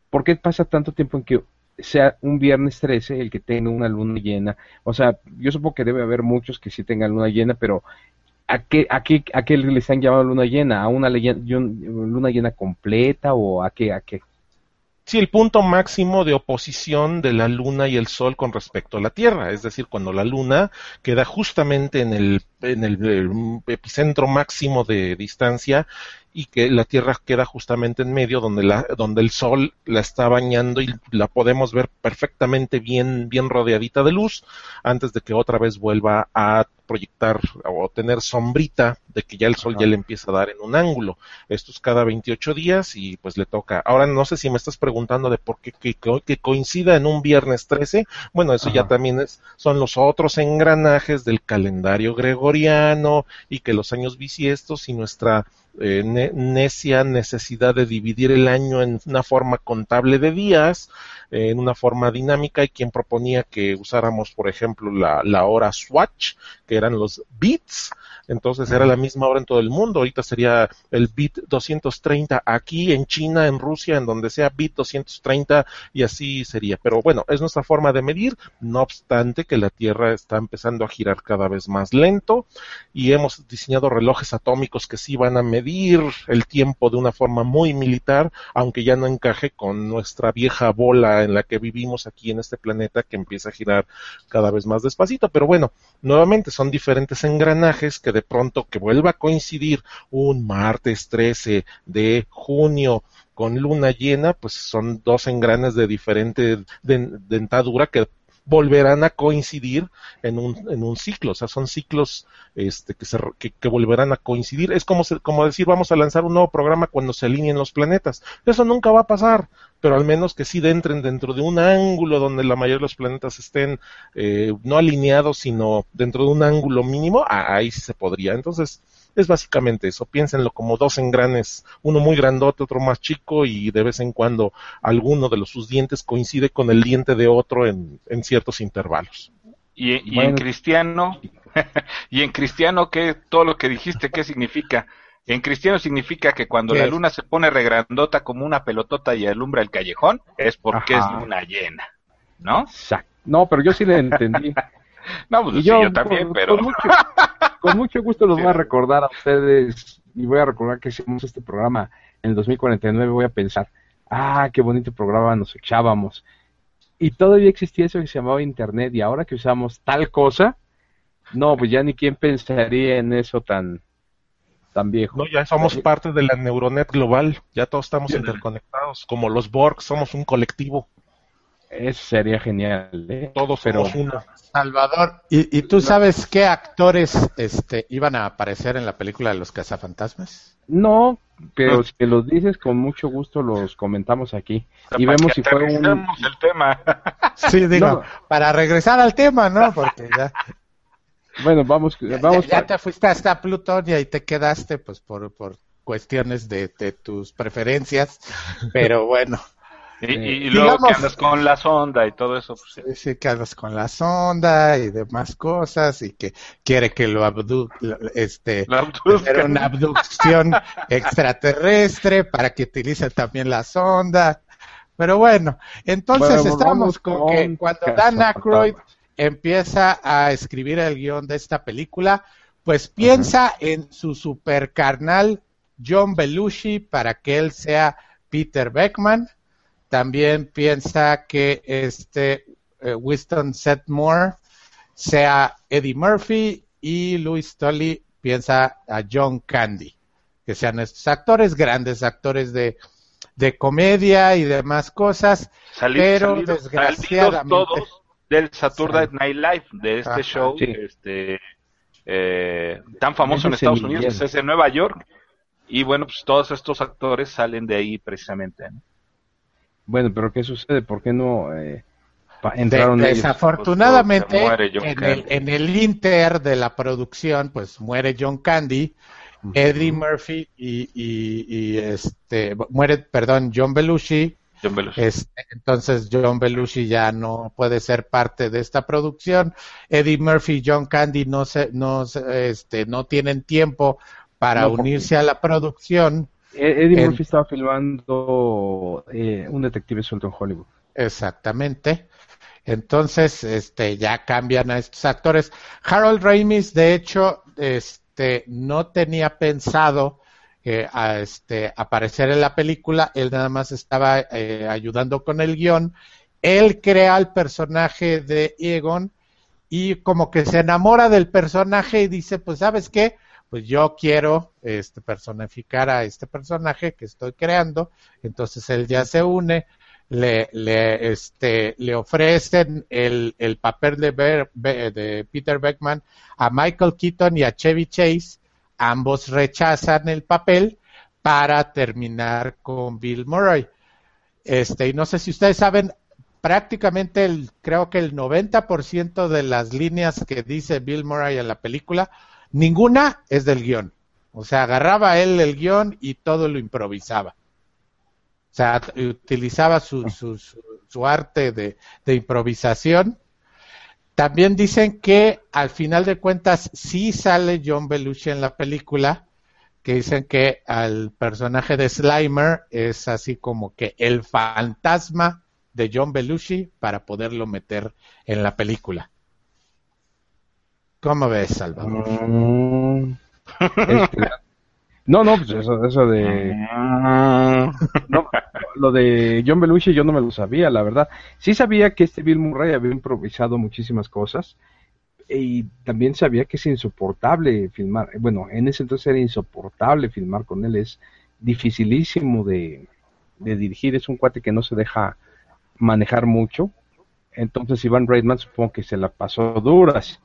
[0.10, 1.44] ¿por qué pasa tanto tiempo en que
[1.80, 4.58] sea un viernes 13 el que tenga una luna llena?
[4.84, 7.84] O sea, yo supongo que debe haber muchos que sí tengan luna llena, pero
[8.46, 10.84] ¿A qué, a, qué, ¿A qué les han llamado luna llena?
[10.84, 13.94] ¿A una luna llena completa o a qué?
[13.94, 14.22] A qué?
[15.06, 19.02] Sí, el punto máximo de oposición de la Luna y el Sol con respecto a
[19.02, 24.84] la Tierra, es decir, cuando la Luna queda justamente en el, en el epicentro máximo
[24.84, 25.88] de distancia
[26.34, 30.28] y que la Tierra queda justamente en medio donde la donde el Sol la está
[30.28, 34.44] bañando y la podemos ver perfectamente bien bien rodeadita de luz
[34.84, 39.56] antes de que otra vez vuelva a proyectar o tener sombrita de que ya el
[39.56, 41.18] sol ya le empieza a dar en un ángulo.
[41.48, 43.82] Esto es cada 28 días y pues le toca.
[43.86, 47.68] Ahora no sé si me estás preguntando de por qué que, coincida en un viernes
[47.68, 48.06] 13.
[48.34, 52.53] Bueno, eso ya también es, son los otros engranajes del calendario gregoriano
[53.50, 55.46] y que los años bisiestos y nuestra
[55.80, 60.90] eh, necia necesidad de dividir el año en una forma contable de días,
[61.34, 66.36] en una forma dinámica, y quien proponía que usáramos, por ejemplo, la, la hora Swatch,
[66.68, 67.92] que eran los bits,
[68.28, 70.00] entonces era la misma hora en todo el mundo.
[70.00, 75.66] Ahorita sería el bit 230 aquí en China, en Rusia, en donde sea bit 230
[75.92, 76.78] y así sería.
[76.78, 80.88] Pero bueno, es nuestra forma de medir, no obstante que la Tierra está empezando a
[80.88, 82.46] girar cada vez más lento
[82.94, 87.44] y hemos diseñado relojes atómicos que sí van a medir el tiempo de una forma
[87.44, 92.32] muy militar, aunque ya no encaje con nuestra vieja bola en la que vivimos aquí
[92.32, 93.86] en este planeta que empieza a girar
[94.30, 95.30] cada vez más despacito.
[95.30, 95.72] Pero bueno,
[96.02, 102.26] nuevamente son diferentes engranajes que de pronto que vuelva a coincidir un martes 13 de
[102.30, 103.04] junio
[103.34, 108.08] con luna llena, pues son dos engranes de diferente dentadura que
[108.46, 109.90] volverán a coincidir
[110.22, 114.18] en un, en un ciclo, o sea, son ciclos este, que, se, que, volverán a
[114.18, 114.72] coincidir.
[114.72, 118.22] Es como, como decir, vamos a lanzar un nuevo programa cuando se alineen los planetas.
[118.46, 122.20] Eso nunca va a pasar, pero al menos que sí entren dentro de un ángulo
[122.20, 123.80] donde la mayoría de los planetas estén
[124.16, 128.34] eh, no alineados, sino dentro de un ángulo mínimo, ahí sí se podría.
[128.34, 128.82] Entonces,
[129.16, 130.06] es básicamente eso.
[130.06, 134.54] Piénsenlo como dos engranes, uno muy grandote, otro más chico, y de vez en cuando
[134.82, 139.32] alguno de los, sus dientes coincide con el diente de otro en, en ciertos intervalos.
[139.76, 141.20] Y, en cristiano,
[142.10, 144.86] y en cristiano, ¿qué, todo lo que dijiste, qué significa?
[145.26, 149.62] En cristiano significa que cuando la luna se pone regrandota como una pelotota y alumbra
[149.62, 151.88] el callejón, es porque es luna llena,
[152.40, 152.62] ¿no?
[152.62, 153.10] Exacto.
[153.26, 154.54] No, pero yo sí le entendí.
[155.30, 156.58] no, pues yo, también, pero...
[157.64, 161.24] con mucho gusto los voy a recordar a ustedes y voy a recordar que hicimos
[161.24, 161.90] este programa
[162.22, 163.10] en el 2049.
[163.10, 163.70] Voy a pensar,
[164.10, 166.26] ah, qué bonito programa nos echábamos.
[167.00, 170.58] Y todavía existía eso que se llamaba Internet y ahora que usamos tal cosa,
[171.32, 173.82] no, pues ya ni quién pensaría en eso tan,
[174.74, 175.20] tan viejo.
[175.20, 179.82] No, ya somos parte de la neuronet global, ya todos estamos interconectados, como los Borg,
[179.82, 180.90] somos un colectivo.
[181.78, 183.32] Eso sería genial, ¿eh?
[183.34, 183.84] Todos pero...
[183.94, 184.24] uno.
[184.36, 189.52] Salvador, ¿y, tú sabes qué actores este, iban a aparecer en la película de los
[189.52, 190.58] cazafantasmas?
[190.68, 191.20] No,
[191.56, 194.68] pero si te los dices, con mucho gusto los comentamos aquí.
[194.98, 195.86] y vemos si fue un...
[195.86, 196.80] el tema.
[197.36, 199.74] sí, digo, para regresar al tema, ¿no?
[199.74, 200.32] Porque ya...
[201.44, 202.46] Bueno, vamos, vamos.
[202.46, 206.92] Ya, te fuiste hasta Plutón y ahí te quedaste, pues por, por cuestiones de, de
[206.92, 208.20] tus preferencias,
[208.72, 209.40] pero bueno.
[210.06, 212.56] Y, luego que andas con la sonda y todo eso.
[212.56, 213.16] Pues, sí.
[213.16, 216.34] que andas con la sonda y demás cosas y que
[216.64, 217.70] quiere que lo abdu
[218.14, 220.54] este, hacer una abducción
[220.90, 224.42] extraterrestre para que utilice también la sonda.
[224.98, 228.76] Pero bueno, entonces estamos con que cuando Dan Aykroyd
[229.18, 232.26] empieza a escribir el guion de esta película,
[232.64, 235.42] pues piensa en su super carnal
[235.84, 237.98] John Belushi para que él sea
[238.30, 239.30] Peter Beckman.
[239.94, 242.46] También piensa que este
[242.82, 244.38] eh, Winston Setmore
[244.96, 249.96] sea Eddie Murphy y Louis Tully piensa a John Candy,
[250.48, 252.78] que sean estos actores, grandes actores de,
[253.36, 260.56] de comedia y demás cosas, pero desgraciadamente todos del Saturday Night Live, de este show
[260.58, 261.40] este,
[262.04, 265.06] eh, tan famoso en Estados Unidos, es en Nueva York,
[265.68, 268.72] y bueno, pues todos estos actores salen de ahí precisamente.
[269.86, 270.82] Bueno, pero ¿qué sucede?
[270.82, 271.84] ¿Por qué no eh,
[272.56, 278.96] entraron Desafortunadamente, en, el, en, el, inter de la producción, pues muere John Candy,
[279.54, 284.36] Eddie Murphy y, y, este muere, perdón, John Belushi.
[284.62, 285.02] John Belushi.
[285.02, 289.54] Este, entonces John Belushi ya no puede ser parte de esta producción.
[289.90, 294.00] Eddie Murphy y John Candy no se, no este, no tienen tiempo
[294.40, 296.30] para unirse a la producción.
[296.54, 300.66] E-, Eddie Murphy estaba filmando eh, un detective suelto en Hollywood.
[300.96, 302.08] Exactamente.
[302.66, 305.52] Entonces, este, ya cambian a estos actores.
[305.84, 310.22] Harold Ramis, de hecho, este, no tenía pensado
[310.64, 313.12] eh, a, este, aparecer en la película.
[313.16, 315.94] Él nada más estaba eh, ayudando con el guion.
[316.42, 319.12] Él crea el personaje de Egon
[319.70, 323.18] y como que se enamora del personaje y dice, pues, ¿sabes qué?
[323.54, 327.92] Pues yo quiero este, personificar a este personaje que estoy creando,
[328.24, 329.68] entonces él ya se une,
[330.10, 334.12] le, le, este, le ofrecen el, el papel de,
[334.56, 336.02] de Peter Beckman
[336.36, 338.40] a Michael Keaton y a Chevy Chase,
[338.80, 340.80] ambos rechazan el papel
[341.22, 343.68] para terminar con Bill Murray.
[344.44, 345.94] Este, y no sé si ustedes saben,
[346.42, 351.62] prácticamente el, creo que el 90% de las líneas que dice Bill Murray en la
[351.62, 352.10] película
[352.54, 353.94] Ninguna es del guion.
[354.32, 357.36] O sea, agarraba él el guion y todo lo improvisaba.
[358.52, 360.38] O sea, utilizaba su, su,
[360.88, 363.18] su, arte de, de, improvisación.
[364.14, 369.26] También dicen que al final de cuentas sí sale John Belushi en la película,
[369.82, 375.44] que dicen que al personaje de Slimer es así como que el fantasma
[375.74, 377.96] de John Belushi para poderlo meter
[378.26, 379.10] en la película.
[381.04, 382.08] ¿Cómo ves, Salvador?
[385.06, 386.56] No, no, pues eso, eso de...
[388.76, 391.10] Lo de John Belushi yo no me lo sabía, la verdad.
[391.40, 394.56] Sí sabía que este Bill Murray había improvisado muchísimas cosas
[395.28, 398.10] y también sabía que es insoportable filmar.
[398.18, 401.02] Bueno, en ese entonces era insoportable filmar con él, es
[401.38, 402.88] dificilísimo de,
[403.40, 405.18] de dirigir, es un cuate que no se deja
[405.78, 406.72] manejar mucho.
[407.34, 410.22] Entonces Iván Reitman supongo que se la pasó duras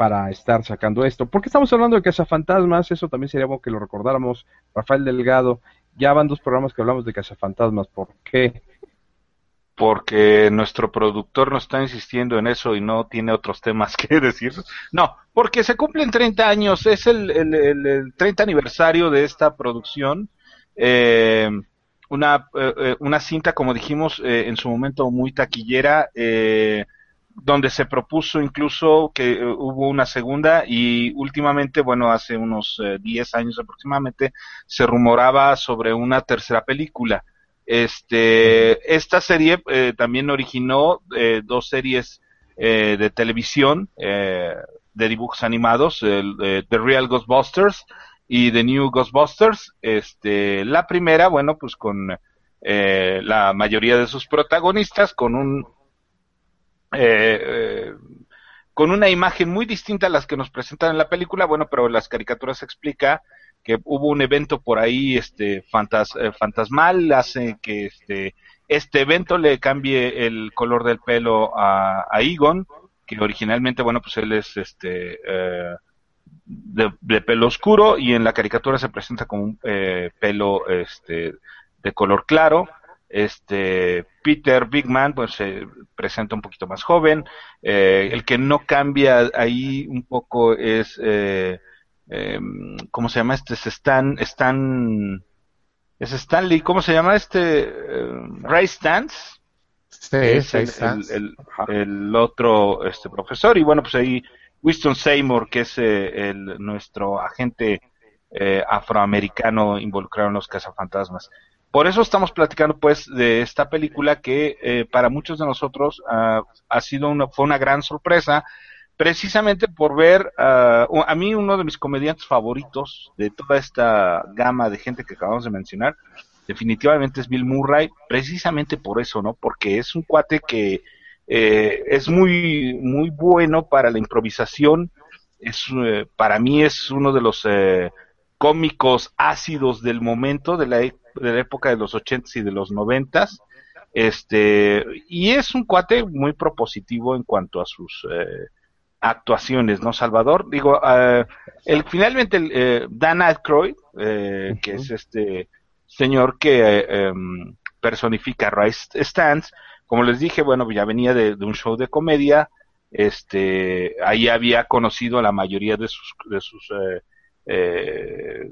[0.00, 1.26] para estar sacando esto.
[1.26, 2.90] ¿Por qué estamos hablando de cazafantasmas?
[2.90, 4.46] Eso también sería bueno que lo recordáramos.
[4.74, 5.60] Rafael Delgado,
[5.94, 7.86] ya van dos programas que hablamos de cazafantasmas.
[7.88, 8.62] ¿Por qué?
[9.74, 14.54] Porque nuestro productor no está insistiendo en eso y no tiene otros temas que decir.
[14.90, 20.30] No, porque se cumplen 30 años, es el, el, 30 aniversario de esta producción.
[20.76, 21.50] Eh,
[22.08, 26.08] una, eh, eh, una cinta, como dijimos, en su momento muy taquillera.
[26.14, 26.86] Eh,
[27.34, 33.34] donde se propuso incluso que eh, hubo una segunda y últimamente, bueno, hace unos 10
[33.34, 34.32] eh, años aproximadamente,
[34.66, 37.24] se rumoraba sobre una tercera película.
[37.66, 41.02] Este, esta serie eh, también originó
[41.44, 42.20] dos series
[42.56, 47.86] de televisión de dibujos animados, The Real Ghostbusters
[48.28, 49.72] y The New Ghostbusters.
[49.80, 52.18] Este, la primera, bueno, pues con
[52.60, 55.64] la mayoría de sus protagonistas, con un
[56.92, 57.94] eh, eh,
[58.74, 61.86] con una imagen muy distinta a las que nos presentan en la película, bueno, pero
[61.86, 63.22] en las caricaturas explica
[63.62, 68.34] que hubo un evento por ahí este eh, fantasmal, hace que este
[68.68, 72.66] este evento le cambie el color del pelo a, a Egon,
[73.04, 75.74] que originalmente, bueno, pues él es este eh,
[76.44, 79.58] de, de, pelo oscuro y en la caricatura se presenta como un
[80.20, 81.34] pelo este
[81.82, 82.68] de color claro
[83.10, 87.24] este Peter Bigman pues se presenta un poquito más joven.
[87.60, 91.60] Eh, el que no cambia ahí un poco es eh,
[92.08, 95.22] em, cómo se llama este es Stan Stan
[95.98, 99.40] es Stanley cómo se llama este em, Ray Stantz.
[99.88, 101.34] Sí, es el,
[101.68, 103.58] el, otro este profesor.
[103.58, 104.22] Y bueno pues ahí
[104.62, 107.82] Winston Seymour que es eh, el nuestro agente
[108.68, 111.28] afroamericano involucrado en los cazafantasmas
[111.70, 116.42] por eso estamos platicando pues de esta película que eh, para muchos de nosotros uh,
[116.68, 118.44] ha sido una, fue una gran sorpresa,
[118.96, 124.68] precisamente por ver uh, a mí uno de mis comediantes favoritos de toda esta gama
[124.68, 125.96] de gente que acabamos de mencionar,
[126.46, 129.34] definitivamente es Bill Murray, precisamente por eso, ¿no?
[129.34, 130.82] Porque es un cuate que
[131.32, 134.90] eh, es muy, muy bueno para la improvisación,
[135.38, 137.92] es, eh, para mí es uno de los eh,
[138.40, 142.70] cómicos ácidos del momento, de la, de la época de los ochentas y de los
[142.70, 143.38] noventas,
[143.92, 148.46] este, y es un cuate muy propositivo en cuanto a sus eh,
[148.98, 150.48] actuaciones, ¿no, Salvador?
[150.48, 151.26] Digo, uh,
[151.66, 155.50] el, finalmente el, eh, Dan Aykroyd, eh, que es este
[155.86, 159.52] señor que um, personifica a Rice Stance,
[159.84, 162.48] como les dije, bueno, ya venía de, de, un show de comedia,
[162.90, 167.02] este, ahí había conocido a la mayoría de sus, de sus eh,
[167.46, 168.50] eh,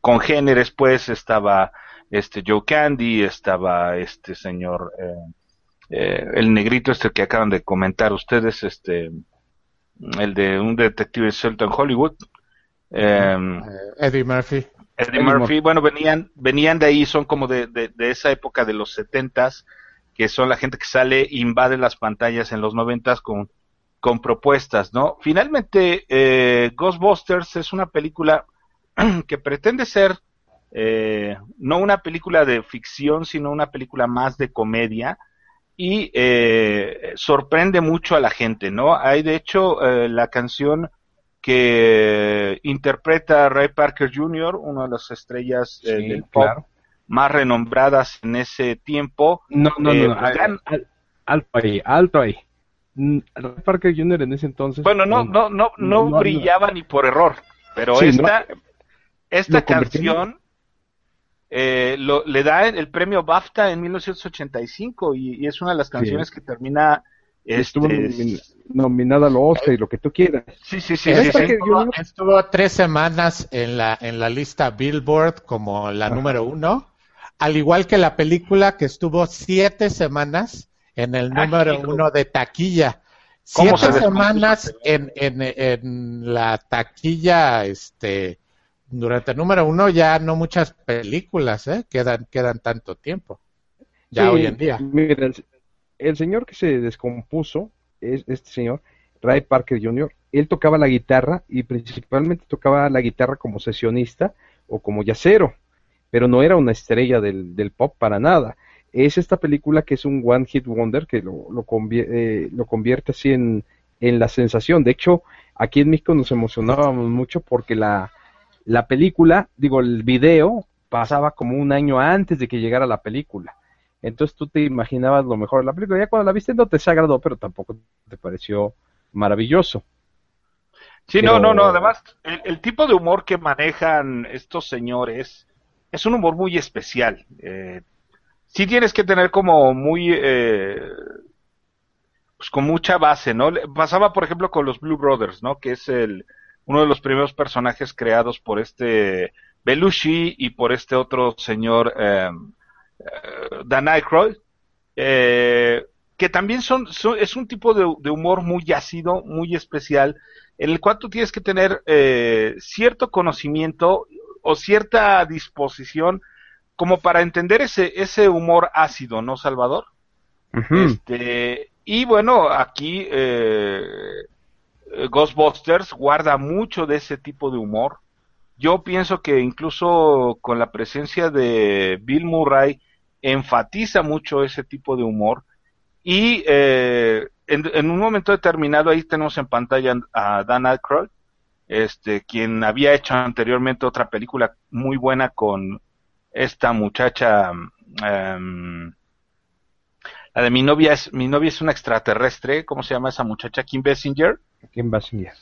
[0.00, 1.72] congéneres, pues estaba
[2.10, 5.32] este Joe Candy, estaba este señor, eh,
[5.90, 9.10] eh, el negrito este que acaban de comentar ustedes, este,
[10.18, 12.14] el de un detective suelto en Hollywood,
[12.90, 13.60] eh,
[13.98, 14.66] Eddie Murphy.
[14.96, 18.74] Eddie Murphy, bueno, venían, venían de ahí, son como de, de, de esa época de
[18.74, 19.64] los setentas,
[20.14, 23.48] que son la gente que sale, invade las pantallas en los noventas con,
[24.02, 25.16] con propuestas, ¿no?
[25.20, 28.46] Finalmente, eh, Ghostbusters es una película
[29.28, 30.18] que pretende ser
[30.72, 35.18] eh, no una película de ficción, sino una película más de comedia
[35.76, 38.96] y eh, sorprende mucho a la gente, ¿no?
[38.96, 40.90] Hay de hecho eh, la canción
[41.40, 46.66] que interpreta Ray Parker Jr., una de las estrellas sí, del pop claro.
[47.06, 49.42] más renombradas en ese tiempo.
[49.48, 50.88] No, no, no, al, al,
[51.24, 52.36] alto ahí, alto ahí.
[52.94, 54.22] Ray Parker Jr.
[54.22, 54.84] en ese entonces.
[54.84, 57.36] Bueno, no, no, no, no, no brillaba ni por error,
[57.74, 58.46] pero sí, esta,
[59.30, 60.38] esta canción
[61.48, 65.90] eh, lo, le da el premio BAFTA en 1985 y, y es una de las
[65.90, 66.34] canciones sí.
[66.34, 67.02] que termina
[67.44, 70.44] Estuvo este, nominada al Oscar y lo que tú quieras.
[70.62, 71.14] Sí, sí, sí.
[71.14, 71.38] sí, sí.
[71.38, 76.14] Estuvo, estuvo, tres semanas en la, en la lista Billboard como la Ajá.
[76.14, 76.88] número uno,
[77.38, 82.24] al igual que la película que estuvo siete semanas en el número Ay, uno de
[82.24, 83.00] taquilla.
[83.44, 88.38] Siete semanas en, en, en la taquilla, este,
[88.86, 91.84] durante el número uno ya no muchas películas, ¿eh?
[91.90, 93.40] Quedan, quedan tanto tiempo.
[94.10, 94.78] Ya sí, hoy en día.
[94.78, 95.44] Mira, el,
[95.98, 98.82] el, señor que se descompuso, es este señor,
[99.20, 104.34] Ray Parker Jr., él tocaba la guitarra y principalmente tocaba la guitarra como sesionista
[104.66, 105.54] o como yacero,
[106.10, 108.56] pero no era una estrella del, del pop para nada.
[108.92, 112.66] Es esta película que es un One Hit Wonder que lo, lo, convierte, eh, lo
[112.66, 113.64] convierte así en,
[114.00, 114.84] en la sensación.
[114.84, 115.22] De hecho,
[115.54, 118.12] aquí en México nos emocionábamos mucho porque la,
[118.64, 123.56] la película, digo, el video pasaba como un año antes de que llegara la película.
[124.02, 126.00] Entonces tú te imaginabas lo mejor de la película.
[126.00, 127.76] Ya cuando la viste no te se agradó, pero tampoco
[128.08, 128.74] te pareció
[129.12, 129.84] maravilloso.
[131.06, 131.34] Sí, pero...
[131.34, 131.64] no, no, no.
[131.64, 135.46] Además, el, el, tipo de humor que manejan estos señores
[135.90, 137.24] es un humor muy especial.
[137.38, 137.82] Eh,
[138.52, 140.12] sí tienes que tener como muy...
[140.12, 140.80] Eh,
[142.36, 143.50] pues con mucha base, ¿no?
[143.74, 145.58] Pasaba, por ejemplo, con los Blue Brothers, ¿no?
[145.58, 146.26] Que es el
[146.64, 149.32] uno de los primeros personajes creados por este
[149.64, 152.30] Belushi y por este otro señor eh,
[153.64, 154.36] Dan Aykroyd,
[154.96, 155.86] eh,
[156.16, 156.88] que también son,
[157.18, 160.16] es un tipo de, de, humor muy ácido, muy especial,
[160.58, 164.06] en el cual tú tienes que tener eh, cierto conocimiento
[164.42, 166.20] o cierta disposición
[166.76, 169.84] como para entender ese, ese humor ácido, ¿no, Salvador?
[170.52, 170.86] Uh -huh.
[170.86, 173.82] Este, y bueno, aquí eh,
[175.10, 177.98] Ghostbusters guarda mucho de ese tipo de humor.
[178.56, 182.80] Yo pienso que incluso con la presencia de Bill Murray
[183.22, 185.44] enfatiza mucho ese tipo de humor
[186.02, 191.08] y eh, en, en, un momento determinado ahí tenemos en pantalla a Dan Aykroyd,
[191.68, 195.80] este, quien había hecho anteriormente otra película muy buena con
[196.32, 198.92] esta muchacha, um,
[200.34, 203.62] la de mi novia es mi novia es una extraterrestre, ¿cómo se llama esa muchacha?
[203.62, 204.40] Kim Basinger.
[204.72, 205.34] Kim Basinger.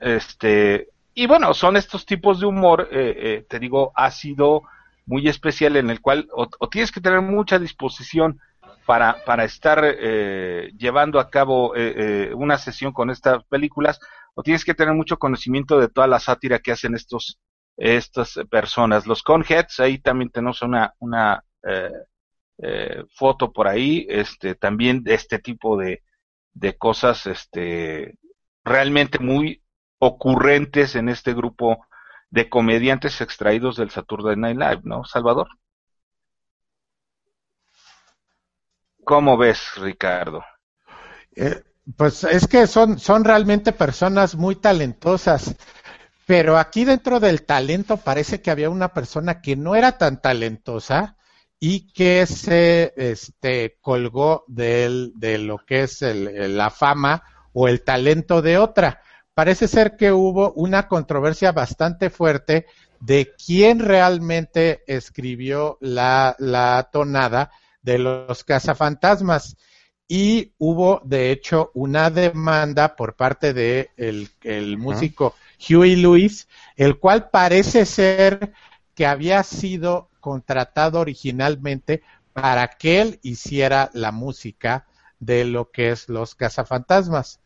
[0.00, 4.62] Este, y bueno, son estos tipos de humor, eh, eh, te digo, ácido,
[5.06, 8.40] muy especial en el cual o, o tienes que tener mucha disposición
[8.86, 14.00] para, para estar eh, llevando a cabo eh, eh, una sesión con estas películas,
[14.34, 17.38] o tienes que tener mucho conocimiento de toda la sátira que hacen estos
[17.76, 19.06] estas personas.
[19.06, 21.44] Los Conheads, ahí también tenemos una, una
[22.58, 26.02] eh, foto por ahí, este, también de este tipo de,
[26.54, 28.16] de cosas, este,
[28.64, 29.62] realmente muy
[29.98, 31.86] ocurrentes en este grupo
[32.30, 35.48] de comediantes extraídos del Saturday Night Live, ¿no, Salvador?
[39.04, 40.44] ¿Cómo ves, Ricardo?
[41.34, 41.62] Eh,
[41.96, 45.56] pues es que son, son realmente personas muy talentosas.
[46.32, 51.18] Pero aquí dentro del talento parece que había una persona que no era tan talentosa
[51.60, 57.22] y que se este, colgó de lo que es la fama
[57.52, 59.02] o el talento de otra.
[59.34, 62.64] Parece ser que hubo una controversia bastante fuerte
[62.98, 67.50] de quién realmente escribió la, la tonada
[67.82, 69.58] de los cazafantasmas
[70.08, 75.34] y hubo de hecho una demanda por parte de el, músico
[75.68, 78.52] Huey Lewis, el cual parece ser
[78.94, 82.02] que había sido contratado originalmente
[82.32, 84.86] para que él hiciera la música
[85.18, 87.40] de lo que es los cazafantasmas.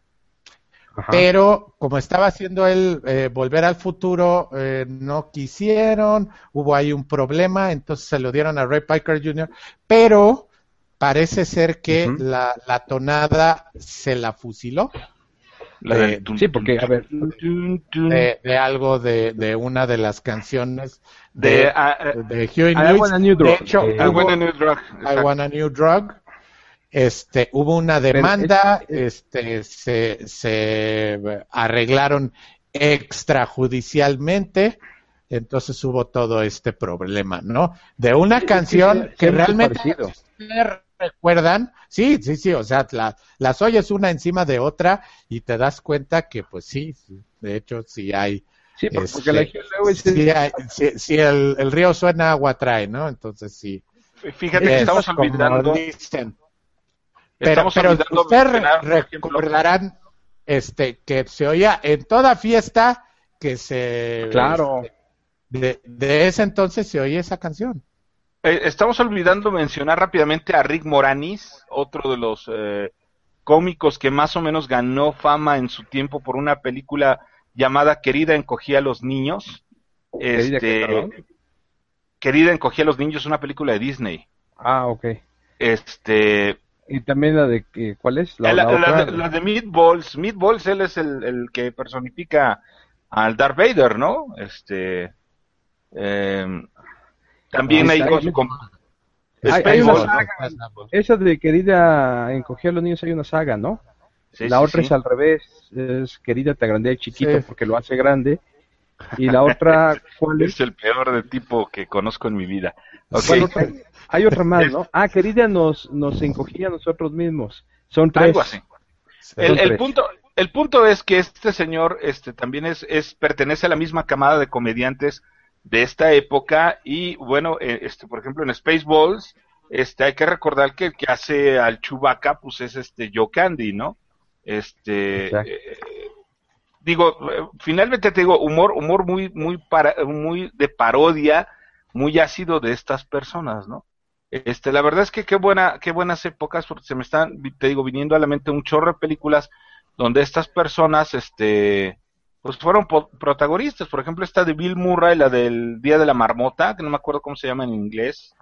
[1.10, 7.04] Pero como estaba haciendo él eh, Volver al Futuro, eh, no quisieron, hubo ahí un
[7.04, 9.50] problema, entonces se lo dieron a Ray Piker Jr.,
[9.86, 10.48] pero
[10.96, 14.90] parece ser que la, la, tonada se la fusiló.
[16.36, 21.00] Sí, porque, a ver, de, algo de, de, una de las canciones
[21.34, 21.98] de, de, ah,
[22.28, 23.38] de Huey Lewis.
[23.38, 24.78] De hecho, I want a new drug.
[25.02, 26.14] I want a new drug
[26.96, 32.32] este, hubo una demanda, este, se, se arreglaron
[32.72, 34.78] extrajudicialmente,
[35.28, 37.74] entonces hubo todo este problema, ¿no?
[37.98, 39.94] De una canción que realmente
[40.98, 45.58] recuerdan, sí, sí, sí, o sea, la, las oyes una encima de otra y te
[45.58, 46.94] das cuenta que, pues sí,
[47.40, 48.44] de hecho, sí hay.
[48.76, 49.42] Sí, porque la
[49.90, 53.08] este, si, el, el, río suena, agua trae, ¿no?
[53.08, 53.82] Entonces sí.
[54.34, 55.74] Fíjate que estamos olvidando.
[57.38, 59.98] Pero, pero ustedes recordarán
[60.46, 63.04] este, que se oía en toda fiesta
[63.38, 64.28] que se...
[64.30, 64.82] Claro.
[65.50, 67.82] Este, de, ese entonces se oía esa canción.
[68.46, 72.92] Eh, estamos olvidando mencionar rápidamente a Rick Moranis, otro de los eh,
[73.42, 78.36] cómicos que más o menos ganó fama en su tiempo por una película llamada Querida
[78.36, 79.64] encogía a los niños.
[80.20, 81.08] Este,
[82.20, 84.28] Querida encogía a los niños, una película de Disney.
[84.56, 85.06] Ah, ok.
[85.58, 88.38] Este, y también la de, ¿cuál es?
[88.38, 90.16] La, la, de, Meatballs.
[90.16, 92.62] Meatballs, él es el, el, que personifica
[93.10, 94.36] al Darth Vader, ¿no?
[94.36, 95.12] Este.
[95.98, 96.46] Eh,
[97.50, 100.28] también hay, hay, una saga.
[100.90, 103.80] Esa de querida encogía a los niños hay una saga, ¿no?
[104.38, 105.42] la otra es al revés,
[105.74, 108.40] es querida te agrandé chiquito porque lo hace grande.
[109.18, 110.54] Y la otra, ¿cuál es?
[110.54, 112.74] Es el peor de tipo que conozco en mi vida.
[114.08, 114.86] hay otra más, ¿no?
[114.92, 117.64] Ah, querida, nos, nos encogía a nosotros mismos.
[117.88, 118.26] Son tres.
[118.26, 118.60] Algo así.
[119.36, 123.76] El, punto, el punto es que este señor este, también es, es, pertenece a la
[123.76, 125.22] misma camada de comediantes
[125.68, 129.34] de esta época y bueno, eh, este, por ejemplo en Spaceballs,
[129.68, 133.72] este, hay que recordar que el que hace al Chewbacca pues es este Joe Candy,
[133.72, 133.96] ¿no?
[134.44, 135.78] Este, eh,
[136.80, 141.48] digo, eh, finalmente te digo, humor, humor muy, muy para, muy de parodia,
[141.92, 143.84] muy ácido de estas personas, ¿no?
[144.30, 147.66] Este, la verdad es que qué buena, qué buenas épocas, porque se me están, te
[147.66, 149.50] digo, viniendo a la mente un chorro de películas
[149.96, 151.98] donde estas personas, este,
[152.46, 153.88] pues fueron protagonistas.
[153.88, 156.96] Por ejemplo, esta de Bill Murray, la del Día de la Marmota, que no me
[156.96, 158.34] acuerdo cómo se llama en inglés.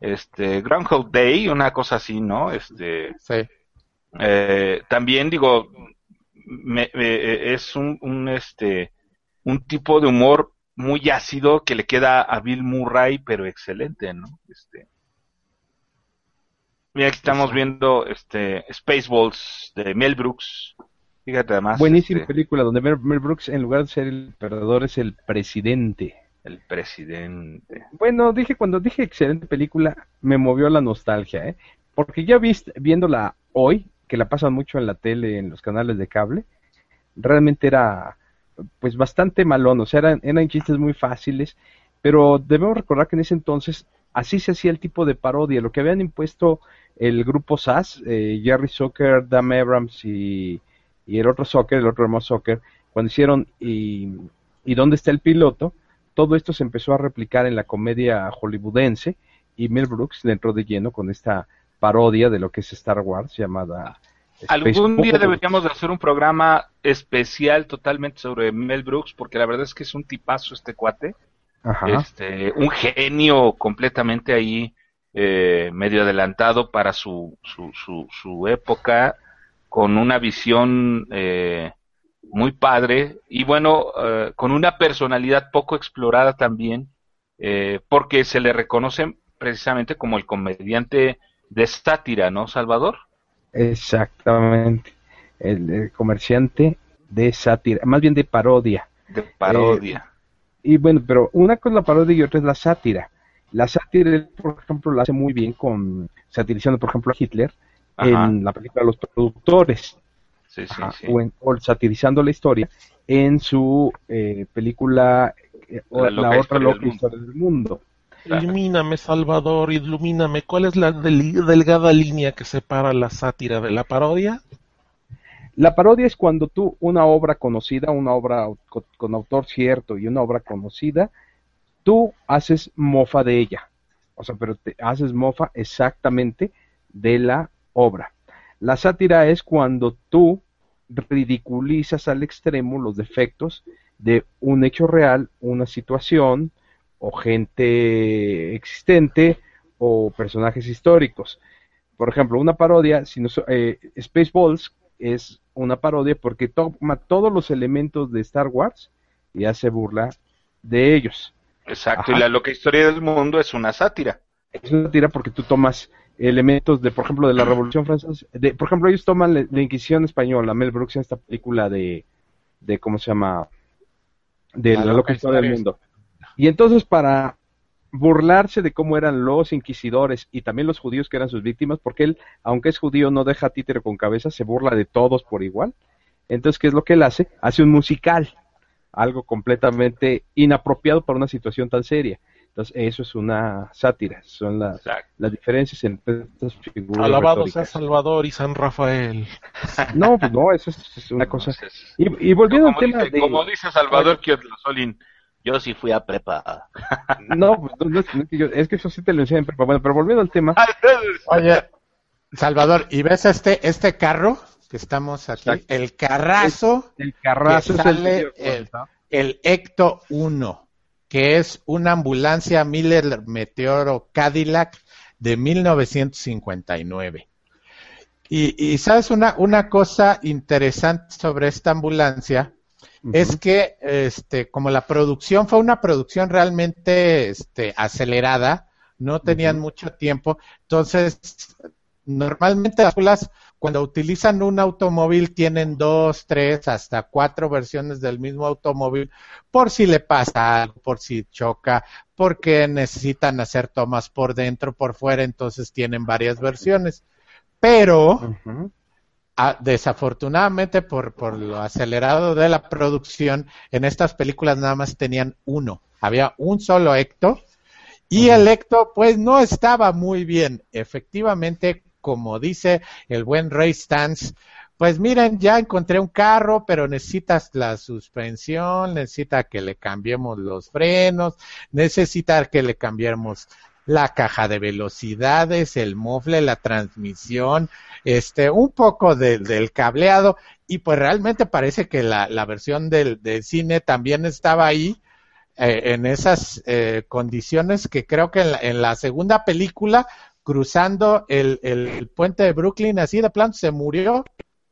[0.00, 2.52] Este, Groundhog Day, una cosa así, ¿no?
[2.52, 3.48] Este, sí.
[4.20, 5.70] Eh, también digo,
[6.34, 8.92] me, me, es un, un, este,
[9.44, 14.38] un tipo de humor muy ácido que le queda a Bill Murray, pero excelente, ¿no?
[14.48, 14.86] Este,
[16.94, 20.76] mira, aquí estamos viendo este Spaceballs de Mel Brooks.
[21.28, 21.78] Fíjate además.
[21.78, 26.14] Buenísima este, película donde Mel Brooks en lugar de ser el perdedor es el presidente.
[26.42, 27.84] El presidente.
[27.92, 31.56] Bueno, dije cuando dije excelente película me movió la nostalgia, ¿eh?
[31.94, 35.98] Porque ya viste viéndola hoy, que la pasan mucho en la tele, en los canales
[35.98, 36.44] de cable,
[37.14, 38.16] realmente era
[38.78, 41.58] pues bastante malón, o sea, eran, eran chistes muy fáciles,
[42.00, 45.72] pero debemos recordar que en ese entonces así se hacía el tipo de parodia, lo
[45.72, 46.60] que habían impuesto
[46.96, 50.62] el grupo SAS, eh, Jerry Zucker, Dan Abrams y,
[51.08, 52.60] y, el otro Zucker, el otro hermano Zucker,
[52.92, 54.08] cuando hicieron y,
[54.64, 55.72] y dónde está el piloto,
[56.14, 59.16] todo esto se empezó a replicar en la comedia hollywoodense
[59.56, 61.48] y Mel Brooks entró de lleno con esta
[61.80, 63.98] parodia de lo que es Star Wars llamada
[64.46, 69.64] Algún día deberíamos de hacer un programa especial totalmente sobre Mel Brooks, porque la verdad
[69.64, 71.16] es que es un tipazo este cuate.
[71.86, 74.72] Este, un genio completamente ahí,
[75.12, 79.16] eh, medio adelantado para su, su, su, su, época,
[79.68, 81.72] con una visión eh,
[82.22, 86.88] muy padre y bueno, eh, con una personalidad poco explorada también,
[87.88, 91.18] porque se le reconoce precisamente como el comediante
[91.50, 92.96] de sátira, ¿no, Salvador?
[93.52, 94.92] Exactamente.
[95.38, 96.76] El, comerciante
[97.08, 98.88] de sátira, más bien de parodia.
[99.08, 100.04] De parodia.
[100.62, 103.10] Eh, y bueno, pero una cosa es la parodia y otra es la sátira.
[103.52, 107.52] La sátira, por ejemplo, la hace muy bien con satirizando, por ejemplo, a Hitler
[107.98, 109.96] en la película Los Productores.
[110.46, 111.06] Sí, sí, sí.
[111.40, 112.68] O, satirizando la historia
[113.06, 115.34] en su eh, película
[115.68, 117.80] eh, La, otra loca historia del mundo.
[118.24, 120.42] Ilumíname, Salvador, ilumíname.
[120.42, 124.42] ¿Cuál es la delgada línea que separa la sátira de la parodia?
[125.58, 130.22] La parodia es cuando tú una obra conocida, una obra con, autor cierto y una
[130.22, 131.10] obra conocida,
[131.82, 133.68] tú haces mofa de ella.
[134.14, 136.52] O sea, pero te haces mofa exactamente
[136.90, 138.12] de la obra.
[138.60, 140.42] La sátira es cuando tú
[140.88, 143.64] ridiculizas al extremo los defectos
[143.98, 146.50] de un hecho real, una situación
[146.98, 149.38] o gente existente
[149.78, 151.40] o personajes históricos.
[151.96, 157.50] Por ejemplo, una parodia, si no, eh, Spaceballs es una parodia porque toma todos los
[157.50, 158.90] elementos de Star Wars
[159.34, 160.10] y hace burla
[160.62, 161.34] de ellos.
[161.66, 164.20] Exacto, y la loca historia del mundo es una sátira.
[164.52, 168.26] Es una sátira porque tú tomas elementos de, por ejemplo, de la Revolución Francesa.
[168.32, 172.04] De, por ejemplo, ellos toman la, Inquisición española, Mel Brooks en esta película de,
[172.60, 173.48] de ¿cómo se llama?
[174.54, 175.78] De la, loca historia del mundo.
[176.36, 177.36] Y entonces para
[177.90, 182.04] burlarse de cómo eran los inquisidores y también los judíos que eran sus víctimas, porque
[182.04, 185.74] él, aunque es judío, no deja títere con cabeza, se burla de todos por igual.
[186.28, 187.28] Entonces, ¿qué es lo que él hace?
[187.40, 188.34] Hace un musical,
[188.92, 192.20] algo completamente inapropiado para una situación tan seria.
[192.58, 194.82] Entonces, eso es una sátira, son las,
[195.16, 197.04] las diferencias entre estas figuras.
[197.04, 199.28] Alabado sea Salvador y San Rafael.
[199.94, 201.52] No, pues no, eso es, una cosa.
[201.96, 203.20] Y, volviendo al tema de.
[203.20, 204.18] Como dice Salvador
[204.64, 204.98] Solín,
[205.44, 206.68] yo sí fui a prepa.
[207.28, 209.62] No, pues, no, es, que es, que eso sí te lo enseñé en prepa.
[209.62, 210.56] Bueno, pero volviendo al tema.
[211.26, 211.64] Oye,
[212.32, 214.36] Salvador, ¿y ves este, este carro
[214.68, 215.64] que estamos aquí?
[215.68, 216.92] El carrazo.
[216.98, 218.68] El, carrazo sale el,
[219.10, 220.67] el, Ecto 1,
[221.08, 224.76] que es una ambulancia Miller Meteoro Cadillac
[225.18, 227.28] de 1959.
[228.28, 232.52] Y, y sabes una, una cosa interesante sobre esta ambulancia
[233.12, 239.92] es que este como la producción fue una producción realmente este acelerada, no tenían mucho
[239.92, 241.56] tiempo, entonces
[242.04, 248.46] normalmente las películas cuando utilizan un automóvil tienen dos, tres, hasta cuatro versiones del mismo
[248.46, 249.10] automóvil
[249.50, 251.84] por si le pasa algo, por si choca,
[252.14, 257.04] porque necesitan hacer tomas por dentro, por fuera, entonces tienen varias versiones.
[257.58, 258.36] Pero
[259.60, 265.82] desafortunadamente por, por lo acelerado de la producción, en estas películas nada más tenían uno.
[266.00, 267.40] Había un solo Ecto
[268.08, 270.62] y el Ecto pues no estaba muy bien.
[270.72, 272.80] Efectivamente, como dice
[273.10, 274.34] el buen Ray Stans,
[274.78, 280.70] pues miren, ya encontré un carro, pero necesitas la suspensión, necesita que le cambiemos los
[280.70, 281.34] frenos,
[281.70, 283.46] necesita que le cambiemos
[283.84, 287.68] la caja de velocidades, el mofle, la transmisión,
[288.04, 293.80] este, un poco del cableado y pues realmente parece que la, la versión del, cine
[293.80, 294.98] también estaba ahí
[295.60, 300.06] eh, en esas eh, condiciones que creo que en la, segunda película
[300.48, 304.24] cruzando el, el, puente de Brooklyn así de plano se murió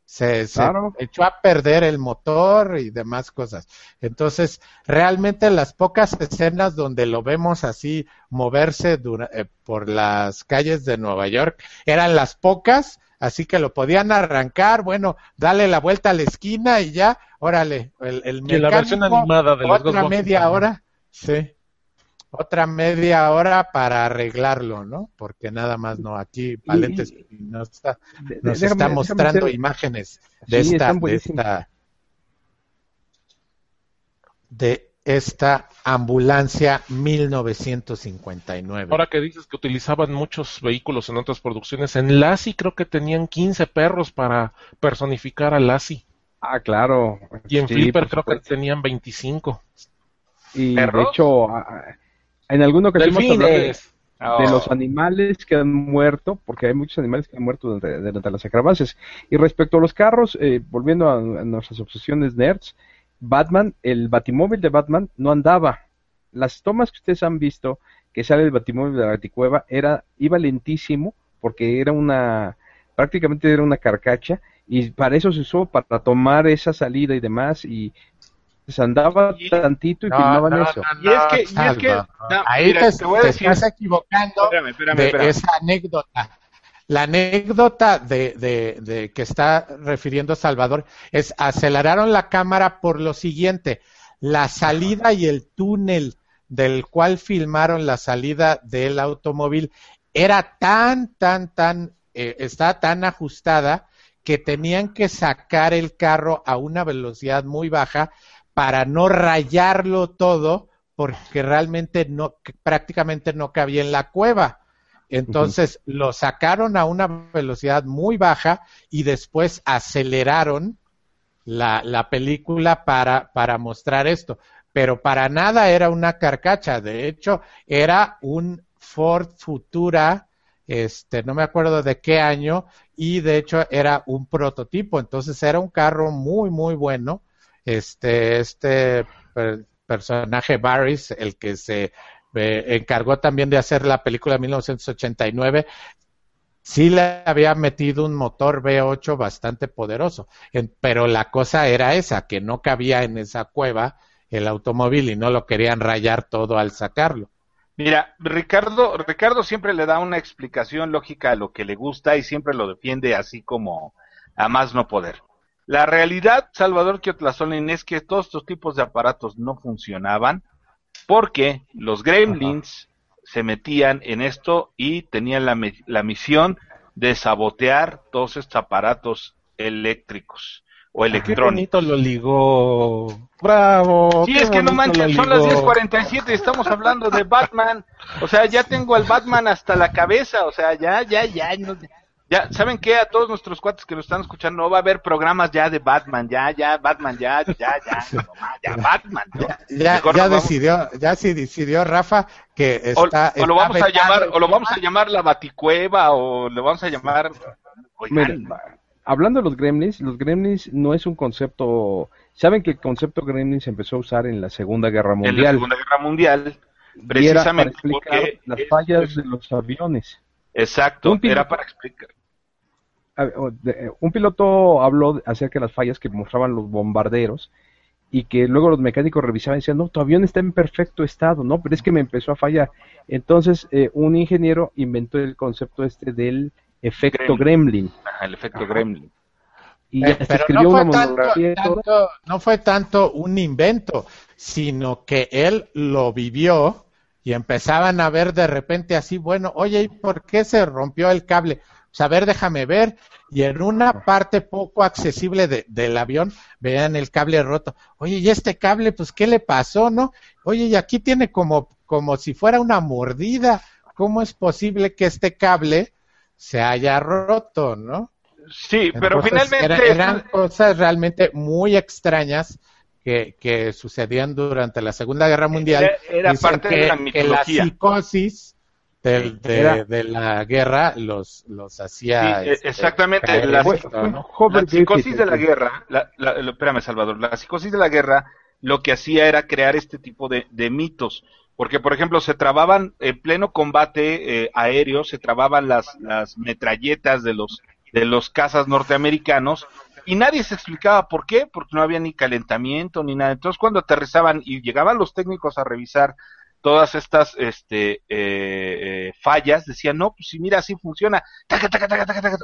[0.06, 3.68] se, echó a perder el motor y demás cosas.
[4.00, 8.98] Entonces, realmente las pocas escenas donde lo vemos así moverse
[9.34, 14.82] eh, por las calles de Nueva York eran las pocas, así que lo podían arrancar,
[14.82, 19.02] bueno, dale la vuelta a la esquina y ya, órale, el, el mecánico, la versión
[19.02, 21.55] animada de otra media hora, sí
[22.38, 25.10] otra media hora para arreglarlo, ¿no?
[25.16, 27.98] Porque nada más no, aquí Valentes nos está,
[28.42, 31.68] nos está mostrando imágenes de esta, de esta,
[34.48, 38.88] de esta ambulancia 1959.
[38.90, 43.28] Ahora que dices que utilizaban muchos vehículos en otras producciones, en Lassie creo que tenían
[43.28, 46.04] 15 perros para personificar a Lassie.
[46.40, 47.18] Ah, claro.
[47.48, 49.62] Y en Flipper creo que tenían 25.
[50.54, 51.48] Y de hecho,
[52.48, 53.74] en alguna ocasión de,
[54.18, 54.72] de, los oh.
[54.72, 58.96] animales que han muerto, porque hay muchos animales que han muerto durante, durante las acrobacias.
[59.30, 62.76] Y respecto a los carros, eh, volviendo a, nuestras obsesiones nerds,
[63.20, 65.80] Batman, el batimóvil de Batman no andaba.
[66.32, 67.78] Las tomas que ustedes han visto
[68.12, 72.56] que sale el batimóvil de la Baticueva era, iba lentísimo porque era una,
[72.94, 77.64] prácticamente era una carcacha y para eso se usó, para tomar esa salida y demás
[77.64, 77.92] y
[78.68, 80.82] se andaba tantito y filmaban eso.
[81.02, 82.02] y es que, y es que
[82.46, 84.50] ahí te, estás equivocando
[84.96, 86.30] de esa anécdota.
[86.88, 93.12] La anécdota de, de, de, que está refiriendo Salvador es aceleraron la cámara por lo
[93.12, 93.80] siguiente,
[94.20, 96.16] la salida y el túnel
[96.48, 99.72] del cual filmaron la salida del automóvil
[100.14, 103.88] era tan, tan, tan, eh, está tan ajustada
[104.22, 108.10] que tenían que sacar el carro a una velocidad muy baja
[108.56, 114.60] para no rayarlo todo porque realmente no, prácticamente no cabía en la cueva.
[115.10, 120.78] Entonces lo sacaron a una velocidad muy baja y después aceleraron
[121.44, 124.38] la, la película para, para mostrar esto.
[124.72, 130.28] Pero para nada era una carcacha, de hecho era un Ford Futura,
[130.66, 132.64] este, no me acuerdo de qué año,
[132.96, 137.20] y de hecho era un prototipo, entonces era un carro muy, muy bueno.
[137.66, 139.04] Este, este
[139.86, 141.92] personaje Barris, el que se
[142.34, 145.66] eh, encargó también de hacer la película de 1989,
[146.62, 150.28] sí le había metido un motor V8 bastante poderoso,
[150.80, 153.98] pero la cosa era esa, que no cabía en esa cueva
[154.30, 157.30] el automóvil y no lo querían rayar todo al sacarlo.
[157.76, 162.22] Mira, Ricardo, Ricardo siempre le da una explicación lógica a lo que le gusta y
[162.22, 163.92] siempre lo defiende así como
[164.34, 165.22] a más no poder.
[165.66, 170.44] La realidad, Salvador Kiotlazolin, es que todos estos tipos de aparatos no funcionaban
[171.06, 172.88] porque los gremlins
[173.24, 176.58] se metían en esto y tenían la, la misión
[176.94, 181.84] de sabotear todos estos aparatos eléctricos o electrónicos.
[181.84, 183.28] Qué lo ligó.
[183.42, 184.24] Bravo.
[184.24, 187.84] Sí, es que no manches, son las 10:47 y estamos hablando de Batman.
[188.22, 191.76] O sea, ya tengo al Batman hasta la cabeza, o sea, ya ya ya no,
[192.28, 192.96] ya, ¿saben qué?
[192.96, 195.78] A todos nuestros cuates que nos están escuchando, no va a haber programas ya de
[195.78, 198.04] Batman, ya, ya, Batman, ya, ya, ya,
[198.64, 199.24] ya, Batman.
[199.70, 203.32] Ya, ya, decidió, ya sí decidió Rafa que está.
[203.36, 206.82] O, lo vamos a llamar, o lo vamos a llamar la Baticueva, o lo vamos
[206.82, 207.30] a llamar.
[209.04, 212.10] hablando de los gremlins, los gremlins no es un concepto.
[212.32, 215.36] Saben que el concepto gremlins se empezó a usar en la Segunda Guerra Mundial.
[215.36, 216.56] En la Segunda Guerra Mundial,
[217.06, 220.18] precisamente porque las fallas de los aviones.
[220.56, 222.08] Exacto, era para explicar.
[223.18, 227.52] Eh, un piloto habló acerca de las fallas que mostraban los bombarderos
[228.10, 231.44] y que luego los mecánicos revisaban y decían, no, tu avión está en perfecto estado,
[231.44, 232.70] no, pero es que me empezó a fallar.
[233.06, 237.92] Entonces, eh, un ingeniero inventó el concepto este del efecto gremlin.
[238.22, 239.10] el efecto gremlin.
[239.90, 241.54] Y se escribió no una monografía.
[241.54, 246.85] Tanto, no fue tanto un invento, sino que él lo vivió
[247.26, 251.26] y empezaban a ver de repente así, bueno, oye, ¿y por qué se rompió el
[251.26, 251.60] cable?
[251.90, 252.98] Pues a ver, déjame ver.
[253.32, 257.74] Y en una parte poco accesible del avión, vean el cable roto.
[257.96, 260.12] Oye, ¿y este cable, pues qué le pasó, no?
[260.44, 263.60] Oye, y aquí tiene como, como si fuera una mordida.
[263.96, 265.94] ¿Cómo es posible que este cable
[266.36, 268.12] se haya roto, no?
[268.52, 269.90] Sí, pero finalmente...
[269.90, 272.60] eran cosas realmente muy extrañas
[273.06, 275.92] que, sucedían durante la Segunda Guerra Mundial.
[276.08, 277.44] Era, parte de la mitología.
[277.44, 278.56] Que la psicosis
[279.02, 282.44] de, la guerra los, los hacía...
[282.44, 283.62] Este, exactamente, la,
[284.66, 286.10] psicosis de la guerra, la,
[286.50, 288.26] espérame Salvador, la psicosis de la guerra
[288.60, 291.24] lo que hacía era crear este tipo de, mitos.
[291.54, 297.22] Porque, por ejemplo, se trababan en pleno combate eh, aéreo, se trababan las, las metralletas
[297.22, 299.68] de los, de los cazas norteamericanos
[300.06, 303.32] y nadie se explicaba por qué, porque no había ni calentamiento ni nada.
[303.32, 306.14] Entonces cuando aterrizaban y llegaban los técnicos a revisar
[306.60, 311.22] todas estas este, eh, eh, fallas, decían, no, pues si mira, así funciona.